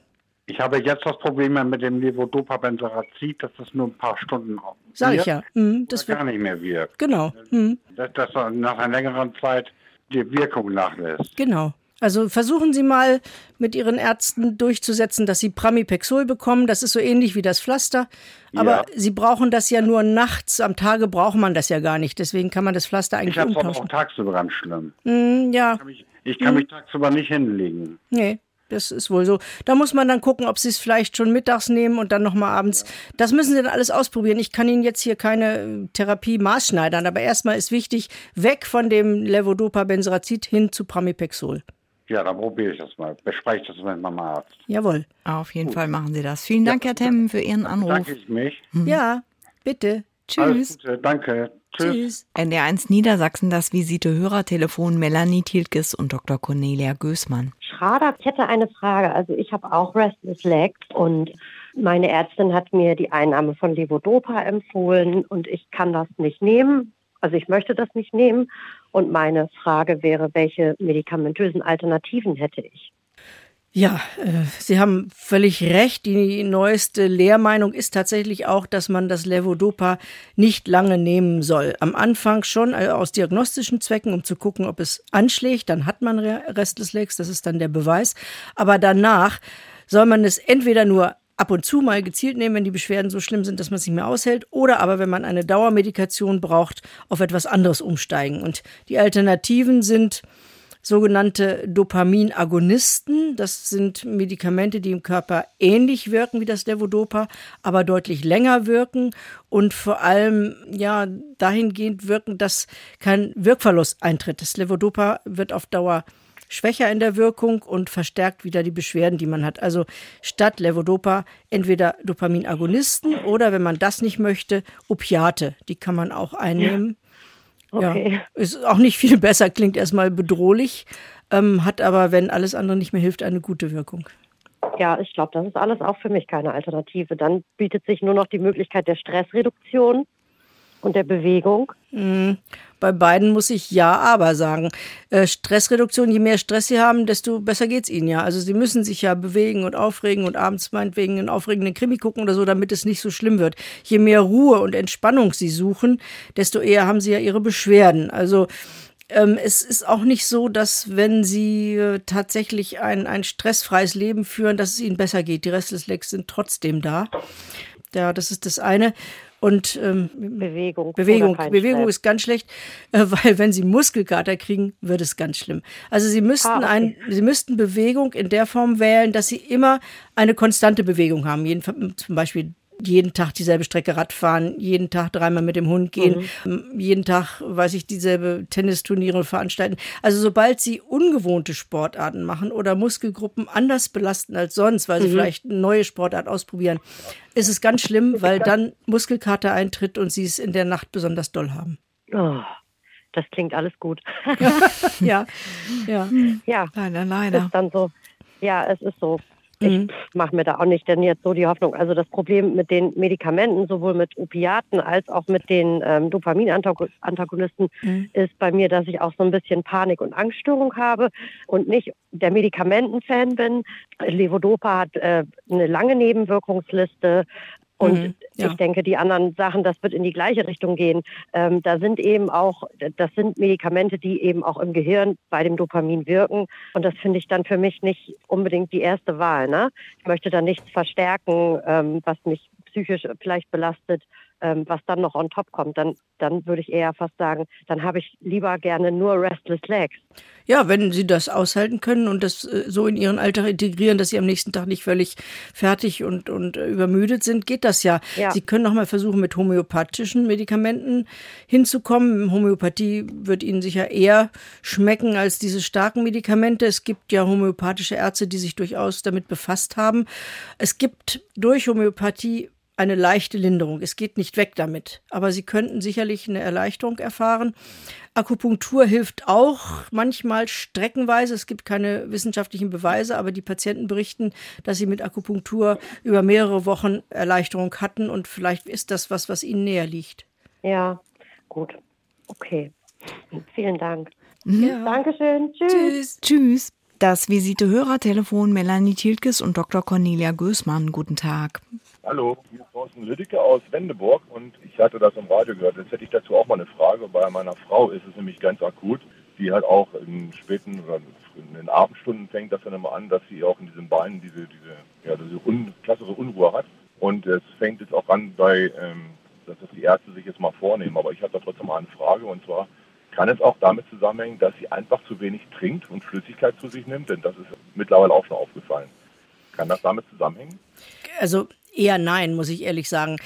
Ich 0.50 0.60
habe 0.60 0.78
jetzt 0.80 1.06
das 1.06 1.18
Problem 1.20 1.54
mit 1.70 1.82
dem 1.84 2.02
Levodopa-Benzerazid, 2.02 3.44
dass 3.44 3.52
das 3.58 3.72
nur 3.74 3.88
ein 3.88 3.94
paar 3.94 4.18
Stunden 4.18 4.60
Sag 4.94 5.14
ich 5.14 5.26
ja. 5.26 5.44
Mhm, 5.54 5.88
das 5.88 6.08
gar 6.08 6.24
nicht 6.24 6.40
mehr 6.40 6.60
wirkt. 6.60 6.98
Genau. 6.98 7.32
Mhm. 7.52 7.78
Dass, 7.96 8.12
dass 8.14 8.34
nach 8.52 8.80
einer 8.80 8.98
längeren 8.98 9.32
Zeit 9.40 9.72
die 10.12 10.30
Wirkung 10.32 10.74
nachlässt. 10.74 11.38
Genau. 11.38 11.74
Also 12.02 12.30
versuchen 12.30 12.74
Sie 12.74 12.82
mal 12.82 13.22
mit 13.60 13.76
Ihren 13.76 14.00
Ärzten 14.00 14.58
durchzusetzen, 14.58 15.28
dass 15.28 15.40
Sie 15.40 15.52
Pramipexol 15.52 16.26
bekommen. 16.26 16.66
Das 16.66 16.82
ist 16.82 16.94
so 16.94 17.00
ähnlich 17.00 17.36
wie 17.36 17.42
das 17.44 17.60
Pflaster. 17.60 18.08
Aber 18.56 18.72
ja. 18.72 18.86
Sie 18.96 19.12
brauchen 19.12 19.52
das 19.52 19.70
ja 19.70 19.82
nur 19.82 20.02
nachts. 20.02 20.62
Am 20.62 20.76
Tage 20.76 21.08
braucht 21.08 21.36
man 21.36 21.54
das 21.54 21.70
ja 21.70 21.80
gar 21.80 22.00
nicht. 22.00 22.18
Deswegen 22.18 22.50
kann 22.50 22.64
man 22.64 22.74
das 22.74 22.88
Pflaster 22.88 23.20
eigentlich 23.20 23.38
ich 23.38 23.44
umtauschen. 23.44 23.70
Ich 23.70 23.78
habe 23.78 23.86
auch 23.86 23.90
tagsüber 23.90 24.32
ganz 24.32 24.54
schlimm. 24.54 24.94
Mm, 25.04 25.52
ja. 25.52 25.74
Ich 25.74 25.78
kann 25.80 25.88
mich, 25.88 26.06
ich 26.24 26.40
kann 26.40 26.54
mm. 26.56 26.58
mich 26.58 26.68
tagsüber 26.68 27.12
nicht 27.12 27.28
hinlegen. 27.28 28.00
Nee. 28.10 28.40
Das 28.70 28.92
ist 28.92 29.12
wohl 29.12 29.26
so. 29.26 29.40
Da 29.66 29.76
muss 29.76 29.94
man 29.94 30.08
dann 30.08 30.22
gucken, 30.22 30.46
ob 30.46 30.58
sie 30.60 30.70
es 30.70 30.78
vielleicht 30.78 31.18
schon 31.18 31.34
mittags 31.34 31.70
nehmen 31.70 32.00
und 32.00 32.12
dann 32.12 32.24
nochmal 32.24 32.52
abends. 32.52 32.86
Das 33.18 33.32
müssen 33.32 33.56
sie 33.56 33.62
dann 33.62 33.72
alles 33.72 33.92
ausprobieren. 33.92 34.40
Ich 34.40 34.52
kann 34.52 34.70
Ihnen 34.70 34.84
jetzt 34.84 35.02
hier 35.02 35.16
keine 35.16 35.58
äh, 35.60 35.88
Therapie 35.94 36.38
maßschneidern, 36.38 37.06
aber 37.06 37.20
erstmal 37.20 37.58
ist 37.58 37.72
wichtig, 37.72 38.10
weg 38.36 38.66
von 38.66 38.90
dem 38.90 39.24
Levodopa-Benzerazid 39.24 40.46
hin 40.46 40.72
zu 40.72 40.86
Pramipexol. 40.86 41.64
Ja, 42.08 42.24
dann 42.24 42.38
probiere 42.38 42.74
ich 42.74 42.80
das 42.80 42.98
mal. 42.98 43.16
Bespreche 43.24 43.66
das 43.68 43.78
mit 43.78 44.02
meinem 44.02 44.20
Arzt. 44.20 44.58
Jawohl. 44.66 45.06
Auf 45.24 45.54
jeden 45.54 45.68
Gut. 45.68 45.76
Fall 45.76 45.88
machen 45.88 46.14
Sie 46.14 46.24
das. 46.24 46.44
Vielen 46.44 46.66
Dank, 46.66 46.84
ja, 46.84 46.90
Herr 46.90 46.96
Temm, 46.96 47.30
für 47.30 47.40
Ihren 47.40 47.68
Anruf. 47.68 47.90
Danke 47.90 48.14
ich 48.14 48.28
mich. 48.28 48.60
Mhm. 48.72 48.88
Ja, 48.88 49.24
bitte. 49.64 50.04
Tschüss. 50.28 50.78
Danke. 51.02 51.52
Tschüss. 51.76 51.94
Tschüss. 51.94 52.28
NDR1 52.36 52.86
Niedersachsen, 52.90 53.50
das 53.50 53.74
Visite-Hörertelefon 53.74 54.98
Melanie 54.98 55.44
Tilkes 55.44 55.94
und 55.94 56.14
Dr. 56.14 56.38
Cornelia 56.40 56.94
Gößmann. 56.94 57.54
Schrader, 57.60 58.16
ich 58.18 58.26
hätte 58.26 58.48
eine 58.48 58.68
Frage. 58.68 59.14
Also 59.14 59.34
ich 59.34 59.52
habe 59.52 59.72
auch 59.72 59.96
Restless 59.96 60.44
Legs 60.44 60.80
und 60.94 61.32
meine 61.76 62.10
Ärztin 62.10 62.54
hat 62.54 62.74
mir 62.74 62.96
die 62.96 63.12
Einnahme 63.12 63.56
von 63.56 63.74
Levodopa 63.74 64.42
empfohlen 64.42 65.26
und 65.26 65.48
ich 65.48 65.70
kann 65.72 65.94
das 65.94 66.08
nicht 66.18 66.42
nehmen. 66.42 66.94
Also 67.22 67.36
ich 67.36 67.48
möchte 67.48 67.76
das 67.76 67.90
nicht 67.94 68.14
nehmen. 68.14 68.52
Und 68.92 69.12
meine 69.12 69.50
Frage 69.64 70.02
wäre, 70.04 70.30
welche 70.34 70.76
medikamentösen 70.80 71.62
Alternativen 71.62 72.36
hätte 72.36 72.62
ich? 72.62 72.92
Ja, 73.72 74.02
äh, 74.18 74.46
Sie 74.58 74.80
haben 74.80 75.10
völlig 75.16 75.62
recht. 75.62 76.08
Die 76.08 76.44
neueste 76.44 77.06
Lehrmeinung 77.06 77.72
ist 77.72 77.94
tatsächlich 77.94 78.48
auch, 78.48 78.66
dass 78.66 78.90
man 78.90 79.08
das 79.08 79.28
Levodopa 79.28 80.00
nicht 80.36 80.68
lange 80.68 80.98
nehmen 80.98 81.44
soll. 81.44 81.76
Am 81.80 81.96
Anfang 81.96 82.44
schon 82.44 82.74
äh, 82.74 82.88
aus 82.88 83.12
diagnostischen 83.12 83.80
Zwecken, 83.80 84.14
um 84.14 84.24
zu 84.24 84.36
gucken, 84.36 84.66
ob 84.66 84.80
es 84.80 85.04
anschlägt. 85.12 85.70
Dann 85.70 85.86
hat 85.86 86.02
man 86.02 86.18
Rest 86.18 86.80
des 86.80 86.94
Legs, 86.94 87.16
das 87.16 87.30
ist 87.30 87.46
dann 87.46 87.60
der 87.60 87.68
Beweis. 87.68 88.16
Aber 88.56 88.80
danach 88.80 89.40
soll 89.86 90.08
man 90.08 90.26
es 90.26 90.40
entweder 90.40 90.86
nur 90.86 91.16
ab 91.38 91.52
und 91.52 91.64
zu 91.64 91.82
mal 91.82 92.02
gezielt 92.02 92.38
nehmen, 92.38 92.56
wenn 92.56 92.64
die 92.64 92.72
Beschwerden 92.72 93.12
so 93.12 93.20
schlimm 93.20 93.46
sind, 93.46 93.60
dass 93.60 93.70
man 93.70 93.78
es 93.78 93.86
nicht 93.86 93.96
mehr 93.96 94.08
aushält, 94.08 94.48
oder 94.50 94.80
aber, 94.82 95.00
wenn 95.00 95.10
man 95.10 95.24
eine 95.24 95.46
Dauermedikation 95.46 96.42
braucht, 96.42 96.82
auf 97.08 97.22
etwas 97.22 97.46
anderes 97.46 97.82
umsteigen. 97.82 98.42
Und 98.42 98.62
die 98.90 99.00
Alternativen 99.00 99.82
sind 99.84 100.22
sogenannte 100.82 101.68
Dopaminagonisten. 101.68 103.36
Das 103.36 103.70
sind 103.70 104.06
Medikamente, 104.06 104.82
die 104.82 104.92
im 104.92 105.04
Körper 105.04 105.46
ähnlich 105.60 106.12
wirken 106.12 106.40
wie 106.42 106.46
das 106.46 106.66
Levodopa, 106.66 107.28
aber 107.62 107.84
deutlich 107.84 108.24
länger 108.24 108.66
wirken 108.66 109.12
und 109.50 109.74
vor 109.74 110.02
allem 110.02 110.56
ja 110.72 111.08
dahingehend 111.38 112.08
wirken, 112.08 112.38
dass 112.38 112.68
kein 113.00 113.34
Wirkverlust 113.36 114.02
eintritt. 114.02 114.42
Das 114.42 114.58
Levodopa 114.58 115.20
wird 115.26 115.54
auf 115.54 115.66
Dauer 115.66 116.06
schwächer 116.50 116.92
in 116.92 117.00
der 117.00 117.16
Wirkung 117.16 117.62
und 117.62 117.90
verstärkt 117.90 118.44
wieder 118.44 118.64
die 118.64 118.72
Beschwerden, 118.72 119.18
die 119.18 119.28
man 119.28 119.46
hat. 119.46 119.62
Also 119.62 119.86
statt 120.22 120.60
Levodopa 120.60 121.24
entweder 121.50 121.96
Dopaminagonisten 122.04 123.16
oder 123.24 123.52
wenn 123.52 123.62
man 123.62 123.80
das 123.80 124.02
nicht 124.02 124.20
möchte, 124.20 124.64
Opiate. 124.88 125.56
Die 125.70 125.76
kann 125.76 125.96
man 125.96 126.12
auch 126.12 126.34
einnehmen. 126.34 126.98
Ja. 127.00 127.09
Okay. 127.72 128.14
Ja, 128.14 128.42
ist 128.42 128.66
auch 128.66 128.78
nicht 128.78 128.98
viel 128.98 129.18
besser, 129.20 129.50
klingt 129.50 129.78
erstmal 129.78 130.12
bedrohlich, 130.12 130.86
ähm, 131.32 131.66
hat 131.66 131.82
aber, 131.82 132.12
wenn 132.12 132.30
alles 132.30 132.56
andere 132.56 132.78
nicht 132.78 132.94
mehr 132.94 133.02
hilft, 133.02 133.24
eine 133.24 133.42
gute 133.42 133.72
Wirkung. 133.72 134.08
Ja, 134.78 135.00
ich 135.00 135.14
glaube, 135.14 135.32
das 135.34 135.48
ist 135.48 135.56
alles 135.56 135.82
auch 135.82 135.98
für 135.98 136.10
mich 136.10 136.28
keine 136.28 136.54
Alternative. 136.54 137.16
Dann 137.16 137.44
bietet 137.58 137.86
sich 137.86 138.02
nur 138.02 138.14
noch 138.14 138.28
die 138.28 138.40
Möglichkeit 138.40 138.88
der 138.88 138.96
Stressreduktion 138.96 140.06
und 140.82 140.96
der 140.96 141.04
Bewegung? 141.04 141.72
Mhm. 141.92 142.38
Bei 142.80 142.94
beiden 142.94 143.32
muss 143.32 143.50
ich 143.50 143.72
ja, 143.72 143.98
aber 143.98 144.36
sagen. 144.36 144.70
Äh, 145.10 145.28
Stressreduktion, 145.28 146.12
je 146.12 146.20
mehr 146.20 146.38
Stress 146.38 146.68
sie 146.68 146.80
haben, 146.80 147.06
desto 147.06 147.40
besser 147.40 147.68
geht 147.68 147.84
es 147.84 147.90
ihnen 147.90 148.08
ja. 148.08 148.24
Also 148.24 148.40
sie 148.40 148.54
müssen 148.54 148.86
sich 148.86 149.02
ja 149.02 149.16
bewegen 149.16 149.66
und 149.66 149.76
aufregen 149.76 150.24
und 150.24 150.38
abends 150.38 150.72
meinetwegen 150.72 151.20
einen 151.20 151.30
aufregenden 151.30 151.74
Krimi 151.74 151.98
gucken 151.98 152.24
oder 152.24 152.34
so, 152.34 152.46
damit 152.46 152.72
es 152.72 152.86
nicht 152.86 153.02
so 153.02 153.12
schlimm 153.12 153.38
wird. 153.38 153.56
Je 153.84 154.00
mehr 154.00 154.22
Ruhe 154.22 154.62
und 154.62 154.76
Entspannung 154.76 155.34
sie 155.34 155.50
suchen, 155.50 156.00
desto 156.38 156.60
eher 156.60 156.88
haben 156.88 157.02
sie 157.02 157.12
ja 157.12 157.20
ihre 157.20 157.42
Beschwerden. 157.42 158.12
Also 158.12 158.48
ähm, 159.10 159.38
es 159.44 159.62
ist 159.62 159.86
auch 159.86 160.04
nicht 160.04 160.26
so, 160.26 160.48
dass 160.48 160.96
wenn 160.96 161.24
sie 161.26 161.76
äh, 161.76 162.00
tatsächlich 162.06 162.80
ein, 162.80 163.08
ein 163.08 163.26
stressfreies 163.26 163.96
Leben 163.96 164.24
führen, 164.24 164.56
dass 164.56 164.74
es 164.74 164.80
ihnen 164.80 164.98
besser 164.98 165.24
geht. 165.24 165.44
Die 165.44 165.50
Restless 165.50 165.88
Legs 165.88 166.12
sind 166.12 166.28
trotzdem 166.30 166.82
da. 166.82 167.10
Ja, 167.94 168.14
das 168.14 168.32
ist 168.32 168.46
das 168.46 168.60
eine. 168.60 168.94
Und 169.40 169.80
ähm, 169.82 170.10
Bewegung. 170.16 170.94
Bewegung, 170.94 171.38
Bewegung 171.38 171.88
ist 171.88 172.02
ganz 172.02 172.22
schlecht, 172.24 172.50
äh, 172.92 173.06
weil 173.10 173.38
wenn 173.38 173.54
Sie 173.54 173.64
Muskelkater 173.64 174.38
kriegen, 174.38 174.74
wird 174.82 175.02
es 175.02 175.16
ganz 175.16 175.38
schlimm. 175.38 175.62
Also 175.90 176.10
Sie 176.10 176.22
müssten 176.22 176.50
ah, 176.50 176.58
okay. 176.58 176.66
ein, 176.66 176.96
Sie 177.10 177.22
müssten 177.22 177.58
Bewegung 177.58 178.14
in 178.14 178.30
der 178.30 178.46
Form 178.46 178.80
wählen, 178.80 179.12
dass 179.12 179.28
Sie 179.28 179.38
immer 179.38 179.80
eine 180.16 180.34
konstante 180.34 180.84
Bewegung 180.84 181.26
haben. 181.26 181.46
Jedenfalls 181.46 181.96
zum 181.98 182.16
Beispiel 182.16 182.54
jeden 182.82 183.14
Tag 183.14 183.34
dieselbe 183.34 183.64
Strecke 183.64 183.98
Rad 183.98 184.14
fahren, 184.14 184.60
jeden 184.60 184.90
Tag 184.90 185.12
dreimal 185.12 185.44
mit 185.44 185.56
dem 185.56 185.68
Hund 185.68 185.92
gehen, 185.92 186.26
mhm. 186.46 186.80
jeden 186.80 187.06
Tag, 187.06 187.42
weiß 187.42 187.74
ich, 187.74 187.88
dieselbe 187.88 188.46
Tennisturniere 188.50 189.24
veranstalten. 189.24 189.78
Also 190.02 190.20
sobald 190.20 190.60
sie 190.60 190.82
ungewohnte 190.82 191.54
Sportarten 191.54 192.24
machen 192.24 192.52
oder 192.52 192.76
Muskelgruppen 192.76 193.48
anders 193.48 193.90
belasten 193.90 194.36
als 194.36 194.56
sonst, 194.56 194.90
weil 194.90 195.02
sie 195.02 195.08
mhm. 195.08 195.12
vielleicht 195.12 195.46
eine 195.46 195.56
neue 195.56 195.84
Sportart 195.84 196.28
ausprobieren, 196.28 196.80
ist 197.36 197.50
es 197.50 197.62
ganz 197.62 197.82
schlimm, 197.82 198.16
weil 198.22 198.40
dann 198.40 198.74
Muskelkater 198.86 199.54
eintritt 199.54 199.98
und 199.98 200.12
sie 200.12 200.24
es 200.24 200.40
in 200.40 200.54
der 200.54 200.66
Nacht 200.66 200.92
besonders 200.92 201.32
doll 201.32 201.52
haben. 201.52 201.78
Oh, 202.14 202.42
das 203.14 203.26
klingt 203.32 203.54
alles 203.54 203.74
gut. 203.80 204.02
ja, 205.00 205.26
ja. 205.88 206.08
Ja, 206.46 206.66
leider, 206.74 207.06
leider. 207.06 207.40
Ist 207.46 207.54
dann 207.54 207.70
so. 207.72 207.92
Ja, 208.42 208.66
es 208.66 208.82
ist 208.82 209.00
so. 209.00 209.20
Ich 209.62 209.78
mhm. 209.78 209.88
mache 210.14 210.36
mir 210.36 210.46
da 210.46 210.58
auch 210.58 210.66
nicht 210.66 210.88
denn 210.88 211.04
jetzt 211.04 211.24
so 211.24 211.34
die 211.34 211.46
Hoffnung. 211.46 211.76
Also 211.76 211.94
das 211.94 212.08
Problem 212.08 212.56
mit 212.56 212.72
den 212.72 212.94
Medikamenten, 212.96 213.68
sowohl 213.68 213.94
mit 213.94 214.18
Opiaten 214.18 214.80
als 214.80 215.10
auch 215.10 215.28
mit 215.28 215.50
den 215.50 215.82
ähm, 215.86 216.10
Dopaminantagonisten, 216.10 217.68
mhm. 217.82 218.10
ist 218.14 218.38
bei 218.40 218.54
mir, 218.54 218.70
dass 218.70 218.88
ich 218.88 219.02
auch 219.02 219.14
so 219.18 219.24
ein 219.24 219.32
bisschen 219.32 219.64
Panik- 219.64 220.00
und 220.00 220.14
Angststörung 220.14 220.76
habe 220.78 221.10
und 221.48 221.68
nicht 221.68 221.92
der 222.12 222.32
Medikamenten-Fan 222.32 223.36
bin. 223.36 223.64
Levodopa 224.02 224.80
hat 224.80 224.96
äh, 224.96 225.26
eine 225.52 225.68
lange 225.68 225.96
Nebenwirkungsliste. 225.96 227.26
Und 227.80 227.94
mhm, 227.94 228.14
ja. 228.36 228.48
ich 228.48 228.56
denke, 228.58 228.84
die 228.84 228.98
anderen 228.98 229.34
Sachen, 229.36 229.64
das 229.64 229.82
wird 229.82 229.94
in 229.94 230.04
die 230.04 230.12
gleiche 230.12 230.46
Richtung 230.46 230.76
gehen. 230.76 231.02
Ähm, 231.32 231.62
da 231.62 231.80
sind 231.80 231.98
eben 231.98 232.30
auch, 232.30 232.64
das 232.98 233.10
sind 233.16 233.38
Medikamente, 233.40 233.98
die 233.98 234.22
eben 234.22 234.44
auch 234.44 234.60
im 234.60 234.74
Gehirn 234.74 235.18
bei 235.30 235.44
dem 235.44 235.56
Dopamin 235.56 236.06
wirken. 236.06 236.46
Und 236.74 236.84
das 236.84 236.94
finde 237.02 237.20
ich 237.20 237.28
dann 237.28 237.46
für 237.46 237.58
mich 237.58 237.82
nicht 237.82 238.14
unbedingt 238.28 238.74
die 238.74 238.82
erste 238.82 239.18
Wahl. 239.18 239.48
Ne? 239.48 239.70
Ich 239.98 240.06
möchte 240.06 240.30
da 240.30 240.42
nichts 240.42 240.70
verstärken, 240.72 241.60
ähm, 241.66 242.02
was 242.04 242.18
mich 242.26 242.50
psychisch 242.66 243.08
vielleicht 243.22 243.50
belastet, 243.50 244.04
ähm, 244.42 244.64
was 244.68 244.80
dann 244.86 245.02
noch 245.02 245.16
on 245.16 245.30
top 245.30 245.52
kommt, 245.52 245.78
dann, 245.78 245.96
dann 246.18 246.46
würde 246.46 246.62
ich 246.62 246.72
eher 246.72 246.94
fast 246.94 247.16
sagen, 247.18 247.46
dann 247.68 247.84
habe 247.84 248.00
ich 248.00 248.18
lieber 248.20 248.58
gerne 248.58 248.92
nur 248.92 249.22
Restless 249.22 249.62
Legs. 249.68 249.96
Ja, 250.46 250.68
wenn 250.68 250.92
Sie 250.92 251.06
das 251.06 251.30
aushalten 251.30 251.80
können 251.80 252.08
und 252.08 252.24
das 252.24 252.44
äh, 252.44 252.64
so 252.68 252.88
in 252.88 252.96
Ihren 252.96 253.20
Alltag 253.20 253.48
integrieren, 253.48 253.98
dass 253.98 254.10
Sie 254.10 254.18
am 254.18 254.26
nächsten 254.26 254.52
Tag 254.52 254.68
nicht 254.68 254.84
völlig 254.84 255.16
fertig 255.54 256.04
und, 256.04 256.30
und 256.30 256.58
äh, 256.58 256.68
übermüdet 256.68 257.24
sind, 257.24 257.46
geht 257.46 257.64
das 257.64 257.84
ja. 257.84 258.00
ja. 258.16 258.32
Sie 258.32 258.42
können 258.42 258.64
noch 258.64 258.74
mal 258.74 258.86
versuchen, 258.86 259.20
mit 259.20 259.36
homöopathischen 259.36 260.26
Medikamenten 260.26 261.08
hinzukommen. 261.46 262.32
Homöopathie 262.32 263.06
wird 263.14 263.44
Ihnen 263.44 263.62
sicher 263.62 263.92
eher 263.92 264.32
schmecken 264.62 265.16
als 265.16 265.38
diese 265.38 265.62
starken 265.62 266.04
Medikamente. 266.04 266.66
Es 266.66 266.84
gibt 266.84 267.12
ja 267.12 267.26
homöopathische 267.26 267.96
Ärzte, 267.96 268.28
die 268.28 268.38
sich 268.38 268.56
durchaus 268.56 269.02
damit 269.02 269.28
befasst 269.28 269.78
haben. 269.78 270.06
Es 270.58 270.78
gibt 270.78 271.22
durch 271.36 271.68
Homöopathie 271.68 272.50
eine 272.80 272.96
leichte 272.96 273.38
Linderung. 273.38 273.82
Es 273.82 273.98
geht 273.98 274.18
nicht 274.18 274.38
weg 274.38 274.56
damit. 274.56 275.02
Aber 275.10 275.34
Sie 275.34 275.44
könnten 275.44 275.82
sicherlich 275.82 276.30
eine 276.30 276.40
Erleichterung 276.40 276.98
erfahren. 276.98 277.54
Akupunktur 278.14 278.86
hilft 278.86 279.28
auch 279.28 279.84
manchmal 279.92 280.48
streckenweise. 280.48 281.34
Es 281.34 281.46
gibt 281.46 281.66
keine 281.66 282.10
wissenschaftlichen 282.10 282.70
Beweise, 282.70 283.18
aber 283.18 283.34
die 283.34 283.42
Patienten 283.42 283.88
berichten, 283.88 284.32
dass 284.64 284.78
sie 284.78 284.86
mit 284.86 285.02
Akupunktur 285.02 285.78
über 286.04 286.24
mehrere 286.24 286.66
Wochen 286.66 287.04
Erleichterung 287.10 287.76
hatten 287.76 288.10
und 288.10 288.30
vielleicht 288.30 288.68
ist 288.68 288.92
das 288.92 289.12
was, 289.12 289.28
was 289.28 289.44
ihnen 289.44 289.66
näher 289.66 289.86
liegt. 289.86 290.26
Ja, 290.64 291.02
gut. 291.50 291.74
Okay. 292.28 292.72
Vielen 293.56 293.78
Dank. 293.78 294.10
Ja. 294.46 294.84
Dankeschön. 294.86 295.52
Tschüss. 295.54 295.72
Tschüss. 295.72 296.18
Tschüss. 296.22 296.74
Das 296.98 297.28
Visite-Hörertelefon 297.28 298.54
Melanie 298.54 298.96
Tilkes 298.96 299.42
und 299.42 299.58
Dr. 299.58 299.84
Cornelia 299.84 300.32
Gößmann. 300.32 300.94
Guten 300.94 301.18
Tag. 301.18 301.62
Hallo, 302.06 302.38
hier 302.50 302.62
ist 302.62 302.72
Thorsten 302.72 303.04
Lüdecke 303.04 303.42
aus 303.42 303.62
Wendeburg 303.72 304.22
und 304.30 304.54
ich 304.64 304.80
hatte 304.80 305.00
das 305.00 305.16
im 305.18 305.28
Radio 305.28 305.54
gehört. 305.54 305.76
Jetzt 305.76 305.92
hätte 305.92 306.06
ich 306.06 306.10
dazu 306.10 306.34
auch 306.36 306.48
mal 306.48 306.56
eine 306.56 306.66
Frage. 306.66 307.10
Bei 307.10 307.30
meiner 307.30 307.56
Frau 307.68 307.92
ist 307.92 308.04
es 308.10 308.16
nämlich 308.16 308.40
ganz 308.40 308.64
akut. 308.64 309.02
Die 309.38 309.52
hat 309.52 309.66
auch 309.66 309.90
in 309.94 310.32
späten 310.32 310.80
oder 310.80 311.02
in 311.36 311.54
den 311.54 311.68
Abendstunden 311.68 312.30
fängt 312.30 312.54
das 312.54 312.62
dann 312.64 312.74
immer 312.74 312.94
an, 312.94 313.10
dass 313.10 313.22
sie 313.30 313.44
auch 313.44 313.60
in 313.60 313.68
diesen 313.68 313.90
Beinen 313.90 314.22
diese, 314.22 314.48
diese, 314.48 314.78
ja, 315.04 315.18
diese 315.18 315.40
un, 315.46 315.74
klassische 315.84 316.12
Unruhe 316.12 316.54
hat. 316.54 316.66
Und 317.02 317.28
es 317.28 317.44
fängt 317.58 317.82
jetzt 317.82 317.94
auch 317.94 318.08
an 318.08 318.34
bei, 318.36 318.72
ähm, 318.80 319.10
dass 319.46 319.58
das 319.60 319.70
die 319.72 319.84
Ärzte 319.84 320.14
sich 320.14 320.26
jetzt 320.26 320.40
mal 320.40 320.54
vornehmen. 320.54 320.98
Aber 320.98 321.12
ich 321.12 321.22
habe 321.22 321.34
da 321.34 321.40
trotzdem 321.40 321.68
mal 321.68 321.80
eine 321.80 321.88
Frage 321.88 322.26
und 322.26 322.44
zwar, 322.46 322.70
kann 323.12 323.28
es 323.28 323.42
auch 323.42 323.58
damit 323.60 323.86
zusammenhängen, 323.90 324.40
dass 324.40 324.54
sie 324.58 324.72
einfach 324.72 325.04
zu 325.04 325.20
wenig 325.20 325.42
trinkt 325.58 325.90
und 325.92 326.04
Flüssigkeit 326.06 326.56
zu 326.62 326.70
sich 326.70 326.88
nimmt? 326.88 327.10
Denn 327.10 327.22
das 327.22 327.36
ist 327.36 327.48
mittlerweile 327.76 328.14
auch 328.14 328.26
schon 328.26 328.38
aufgefallen. 328.38 328.90
Kann 329.52 329.68
das 329.68 329.82
damit 329.82 330.06
zusammenhängen? 330.10 330.58
Also 331.20 331.50
Eher 331.74 331.98
nein, 331.98 332.36
muss 332.36 332.50
ich 332.50 332.64
ehrlich 332.64 332.90
sagen 332.90 333.18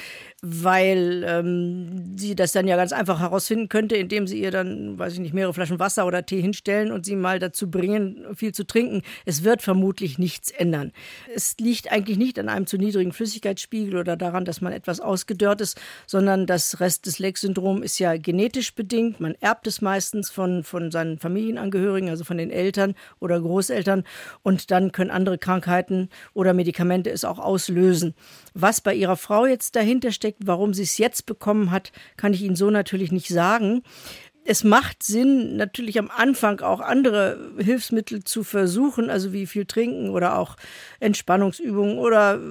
weil 0.46 1.24
ähm, 1.26 2.18
sie 2.18 2.36
das 2.36 2.52
dann 2.52 2.68
ja 2.68 2.76
ganz 2.76 2.92
einfach 2.92 3.22
herausfinden 3.22 3.70
könnte, 3.70 3.96
indem 3.96 4.28
sie 4.28 4.42
ihr 4.42 4.52
dann, 4.52 5.00
weiß 5.00 5.14
ich 5.14 5.20
nicht, 5.20 5.34
mehrere 5.34 5.54
Flaschen 5.54 5.80
Wasser 5.80 6.06
oder 6.06 6.26
Tee 6.26 6.42
hinstellen 6.42 6.92
und 6.92 7.06
sie 7.06 7.16
mal 7.16 7.40
dazu 7.40 7.72
bringen, 7.72 8.26
viel 8.36 8.54
zu 8.54 8.68
trinken. 8.68 9.04
Es 9.24 9.46
wird 9.46 9.62
vermutlich 9.62 10.20
nichts 10.20 10.52
ändern. 10.52 10.92
Es 11.34 11.56
liegt 11.62 11.94
eigentlich 11.94 12.18
nicht 12.18 12.38
an 12.40 12.50
einem 12.50 12.68
zu 12.68 12.78
niedrigen 12.78 13.14
Flüssigkeitsspiegel 13.14 13.96
oder 13.98 14.18
daran, 14.18 14.44
dass 14.44 14.60
man 14.60 14.74
etwas 14.74 15.00
ausgedörrt 15.00 15.62
ist, 15.62 15.80
sondern 16.08 16.46
das 16.46 16.82
Rest 16.82 17.06
des 17.06 17.20
Leck-Syndrom 17.20 17.82
ist 17.82 17.98
ja 18.00 18.18
genetisch 18.18 18.76
bedingt. 18.76 19.22
Man 19.22 19.36
erbt 19.40 19.66
es 19.66 19.80
meistens 19.80 20.30
von, 20.30 20.66
von 20.66 20.92
seinen 20.92 21.20
Familienangehörigen, 21.20 22.10
also 22.10 22.26
von 22.26 22.38
den 22.38 22.52
Eltern 22.52 22.96
oder 23.22 23.40
Großeltern. 23.40 24.04
Und 24.42 24.72
dann 24.72 24.92
können 24.92 25.10
andere 25.10 25.38
Krankheiten 25.38 26.10
oder 26.34 26.52
Medikamente 26.52 27.12
es 27.12 27.24
auch 27.24 27.40
auslösen. 27.40 28.14
Was 28.54 28.82
bei 28.82 28.94
ihrer 28.94 29.16
Frau 29.16 29.46
jetzt 29.46 29.78
dahinter 29.78 30.12
steckt, 30.12 30.33
steckt. 30.34 30.48
Warum 30.48 30.74
sie 30.74 30.84
es 30.84 30.98
jetzt 30.98 31.26
bekommen 31.26 31.72
hat, 31.72 31.92
kann 32.18 32.34
ich 32.34 32.42
Ihnen 32.42 32.56
so 32.56 32.70
natürlich 32.70 33.12
nicht 33.12 33.30
sagen. 33.30 33.84
Es 34.46 34.66
macht 34.66 35.04
Sinn, 35.04 35.56
natürlich 35.56 35.98
am 35.98 36.12
Anfang 36.14 36.60
auch 36.60 36.82
andere 36.82 37.38
Hilfsmittel 37.58 38.26
zu 38.26 38.44
versuchen, 38.44 39.10
also 39.10 39.32
wie 39.32 39.46
viel 39.46 39.66
trinken 39.66 40.10
oder 40.10 40.38
auch 40.38 40.58
Entspannungsübungen 41.00 41.98
oder 41.98 42.42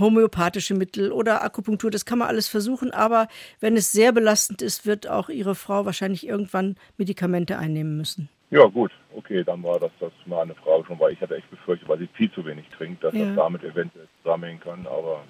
homöopathische 0.00 0.72
Mittel 0.72 1.12
oder 1.12 1.44
Akupunktur. 1.44 1.90
Das 1.90 2.06
kann 2.06 2.20
man 2.20 2.28
alles 2.28 2.48
versuchen, 2.48 2.90
aber 2.90 3.28
wenn 3.60 3.76
es 3.76 3.92
sehr 3.92 4.12
belastend 4.12 4.62
ist, 4.62 4.86
wird 4.86 5.10
auch 5.10 5.28
Ihre 5.28 5.54
Frau 5.54 5.84
wahrscheinlich 5.84 6.26
irgendwann 6.26 6.76
Medikamente 6.96 7.58
einnehmen 7.58 7.98
müssen. 7.98 8.30
Ja, 8.48 8.64
gut, 8.64 8.92
okay, 9.14 9.44
dann 9.44 9.62
war 9.62 9.78
das, 9.78 9.90
das 10.00 10.12
mal 10.24 10.40
eine 10.40 10.54
Frage 10.54 10.84
schon, 10.86 10.98
weil 10.98 11.12
ich 11.12 11.20
hatte 11.20 11.36
echt 11.36 11.50
befürchtet, 11.50 11.86
weil 11.86 11.98
sie 11.98 12.08
viel 12.14 12.32
zu 12.32 12.46
wenig 12.46 12.64
trinkt, 12.78 13.04
dass 13.04 13.12
ja. 13.12 13.26
das 13.26 13.36
damit 13.36 13.62
eventuell 13.62 14.06
zusammenhängen 14.22 14.60
kann, 14.60 14.86
aber 14.86 15.24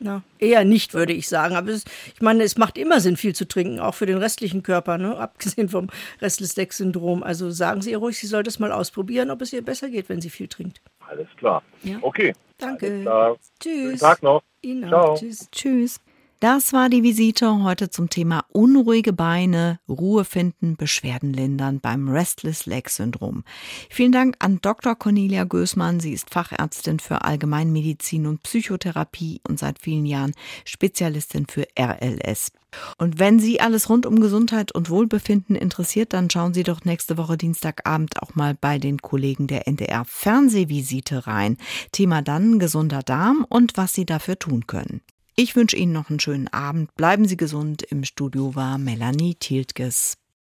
Na, 0.00 0.22
eher 0.38 0.64
nicht, 0.64 0.92
würde 0.92 1.12
ich 1.12 1.28
sagen. 1.28 1.54
Aber 1.54 1.70
es, 1.70 1.84
ich 2.14 2.20
meine, 2.20 2.42
es 2.42 2.58
macht 2.58 2.76
immer 2.78 3.00
Sinn, 3.00 3.16
viel 3.16 3.34
zu 3.34 3.46
trinken, 3.46 3.78
auch 3.80 3.94
für 3.94 4.06
den 4.06 4.18
restlichen 4.18 4.62
Körper, 4.62 4.98
ne? 4.98 5.16
abgesehen 5.18 5.68
vom 5.68 5.88
Restless-Leg-Syndrom. 6.20 7.22
Also 7.22 7.50
sagen 7.50 7.80
Sie 7.82 7.92
ihr 7.92 7.98
ruhig, 7.98 8.18
sie 8.18 8.26
soll 8.26 8.42
das 8.42 8.58
mal 8.58 8.72
ausprobieren, 8.72 9.30
ob 9.30 9.40
es 9.42 9.52
ihr 9.52 9.62
besser 9.62 9.88
geht, 9.88 10.08
wenn 10.08 10.20
sie 10.20 10.30
viel 10.30 10.48
trinkt. 10.48 10.80
Alles 11.08 11.28
klar. 11.36 11.62
Ja. 11.82 11.98
Okay. 12.02 12.34
Danke. 12.58 13.36
Tschüss. 13.60 13.72
Schönen 13.72 13.98
Tag 13.98 14.22
noch. 14.22 14.42
Ihnen 14.62 14.92
auch. 14.92 15.18
Tschüss. 15.18 15.48
Tschüss. 15.50 16.00
Das 16.44 16.74
war 16.74 16.90
die 16.90 17.02
Visite 17.02 17.62
heute 17.62 17.88
zum 17.88 18.10
Thema 18.10 18.44
unruhige 18.50 19.14
Beine, 19.14 19.80
Ruhe 19.88 20.26
finden, 20.26 20.76
Beschwerden 20.76 21.32
lindern 21.32 21.80
beim 21.80 22.06
Restless 22.06 22.66
Leg 22.66 22.90
Syndrom. 22.90 23.44
Vielen 23.88 24.12
Dank 24.12 24.36
an 24.40 24.58
Dr. 24.60 24.94
Cornelia 24.94 25.44
Gößmann. 25.44 26.00
Sie 26.00 26.12
ist 26.12 26.28
Fachärztin 26.28 27.00
für 27.00 27.24
Allgemeinmedizin 27.24 28.26
und 28.26 28.42
Psychotherapie 28.42 29.40
und 29.48 29.58
seit 29.58 29.78
vielen 29.78 30.04
Jahren 30.04 30.34
Spezialistin 30.66 31.46
für 31.46 31.66
RLS. 31.78 32.52
Und 32.98 33.18
wenn 33.18 33.38
Sie 33.38 33.62
alles 33.62 33.88
rund 33.88 34.04
um 34.04 34.20
Gesundheit 34.20 34.70
und 34.70 34.90
Wohlbefinden 34.90 35.56
interessiert, 35.56 36.12
dann 36.12 36.28
schauen 36.28 36.52
Sie 36.52 36.62
doch 36.62 36.84
nächste 36.84 37.16
Woche 37.16 37.38
Dienstagabend 37.38 38.20
auch 38.22 38.34
mal 38.34 38.54
bei 38.54 38.78
den 38.78 38.98
Kollegen 38.98 39.46
der 39.46 39.66
NDR 39.66 40.04
Fernsehvisite 40.04 41.26
rein. 41.26 41.56
Thema 41.90 42.20
dann 42.20 42.58
gesunder 42.58 43.02
Darm 43.02 43.46
und 43.48 43.78
was 43.78 43.94
Sie 43.94 44.04
dafür 44.04 44.38
tun 44.38 44.66
können. 44.66 45.00
Ich 45.36 45.56
wünsche 45.56 45.76
Ihnen 45.76 45.92
noch 45.92 46.10
einen 46.10 46.20
schönen 46.20 46.46
Abend. 46.48 46.94
Bleiben 46.94 47.26
Sie 47.26 47.36
gesund. 47.36 47.82
Im 47.82 48.04
Studio 48.04 48.54
war 48.54 48.78
Melanie 48.78 49.34
Tiltges. 49.34 50.16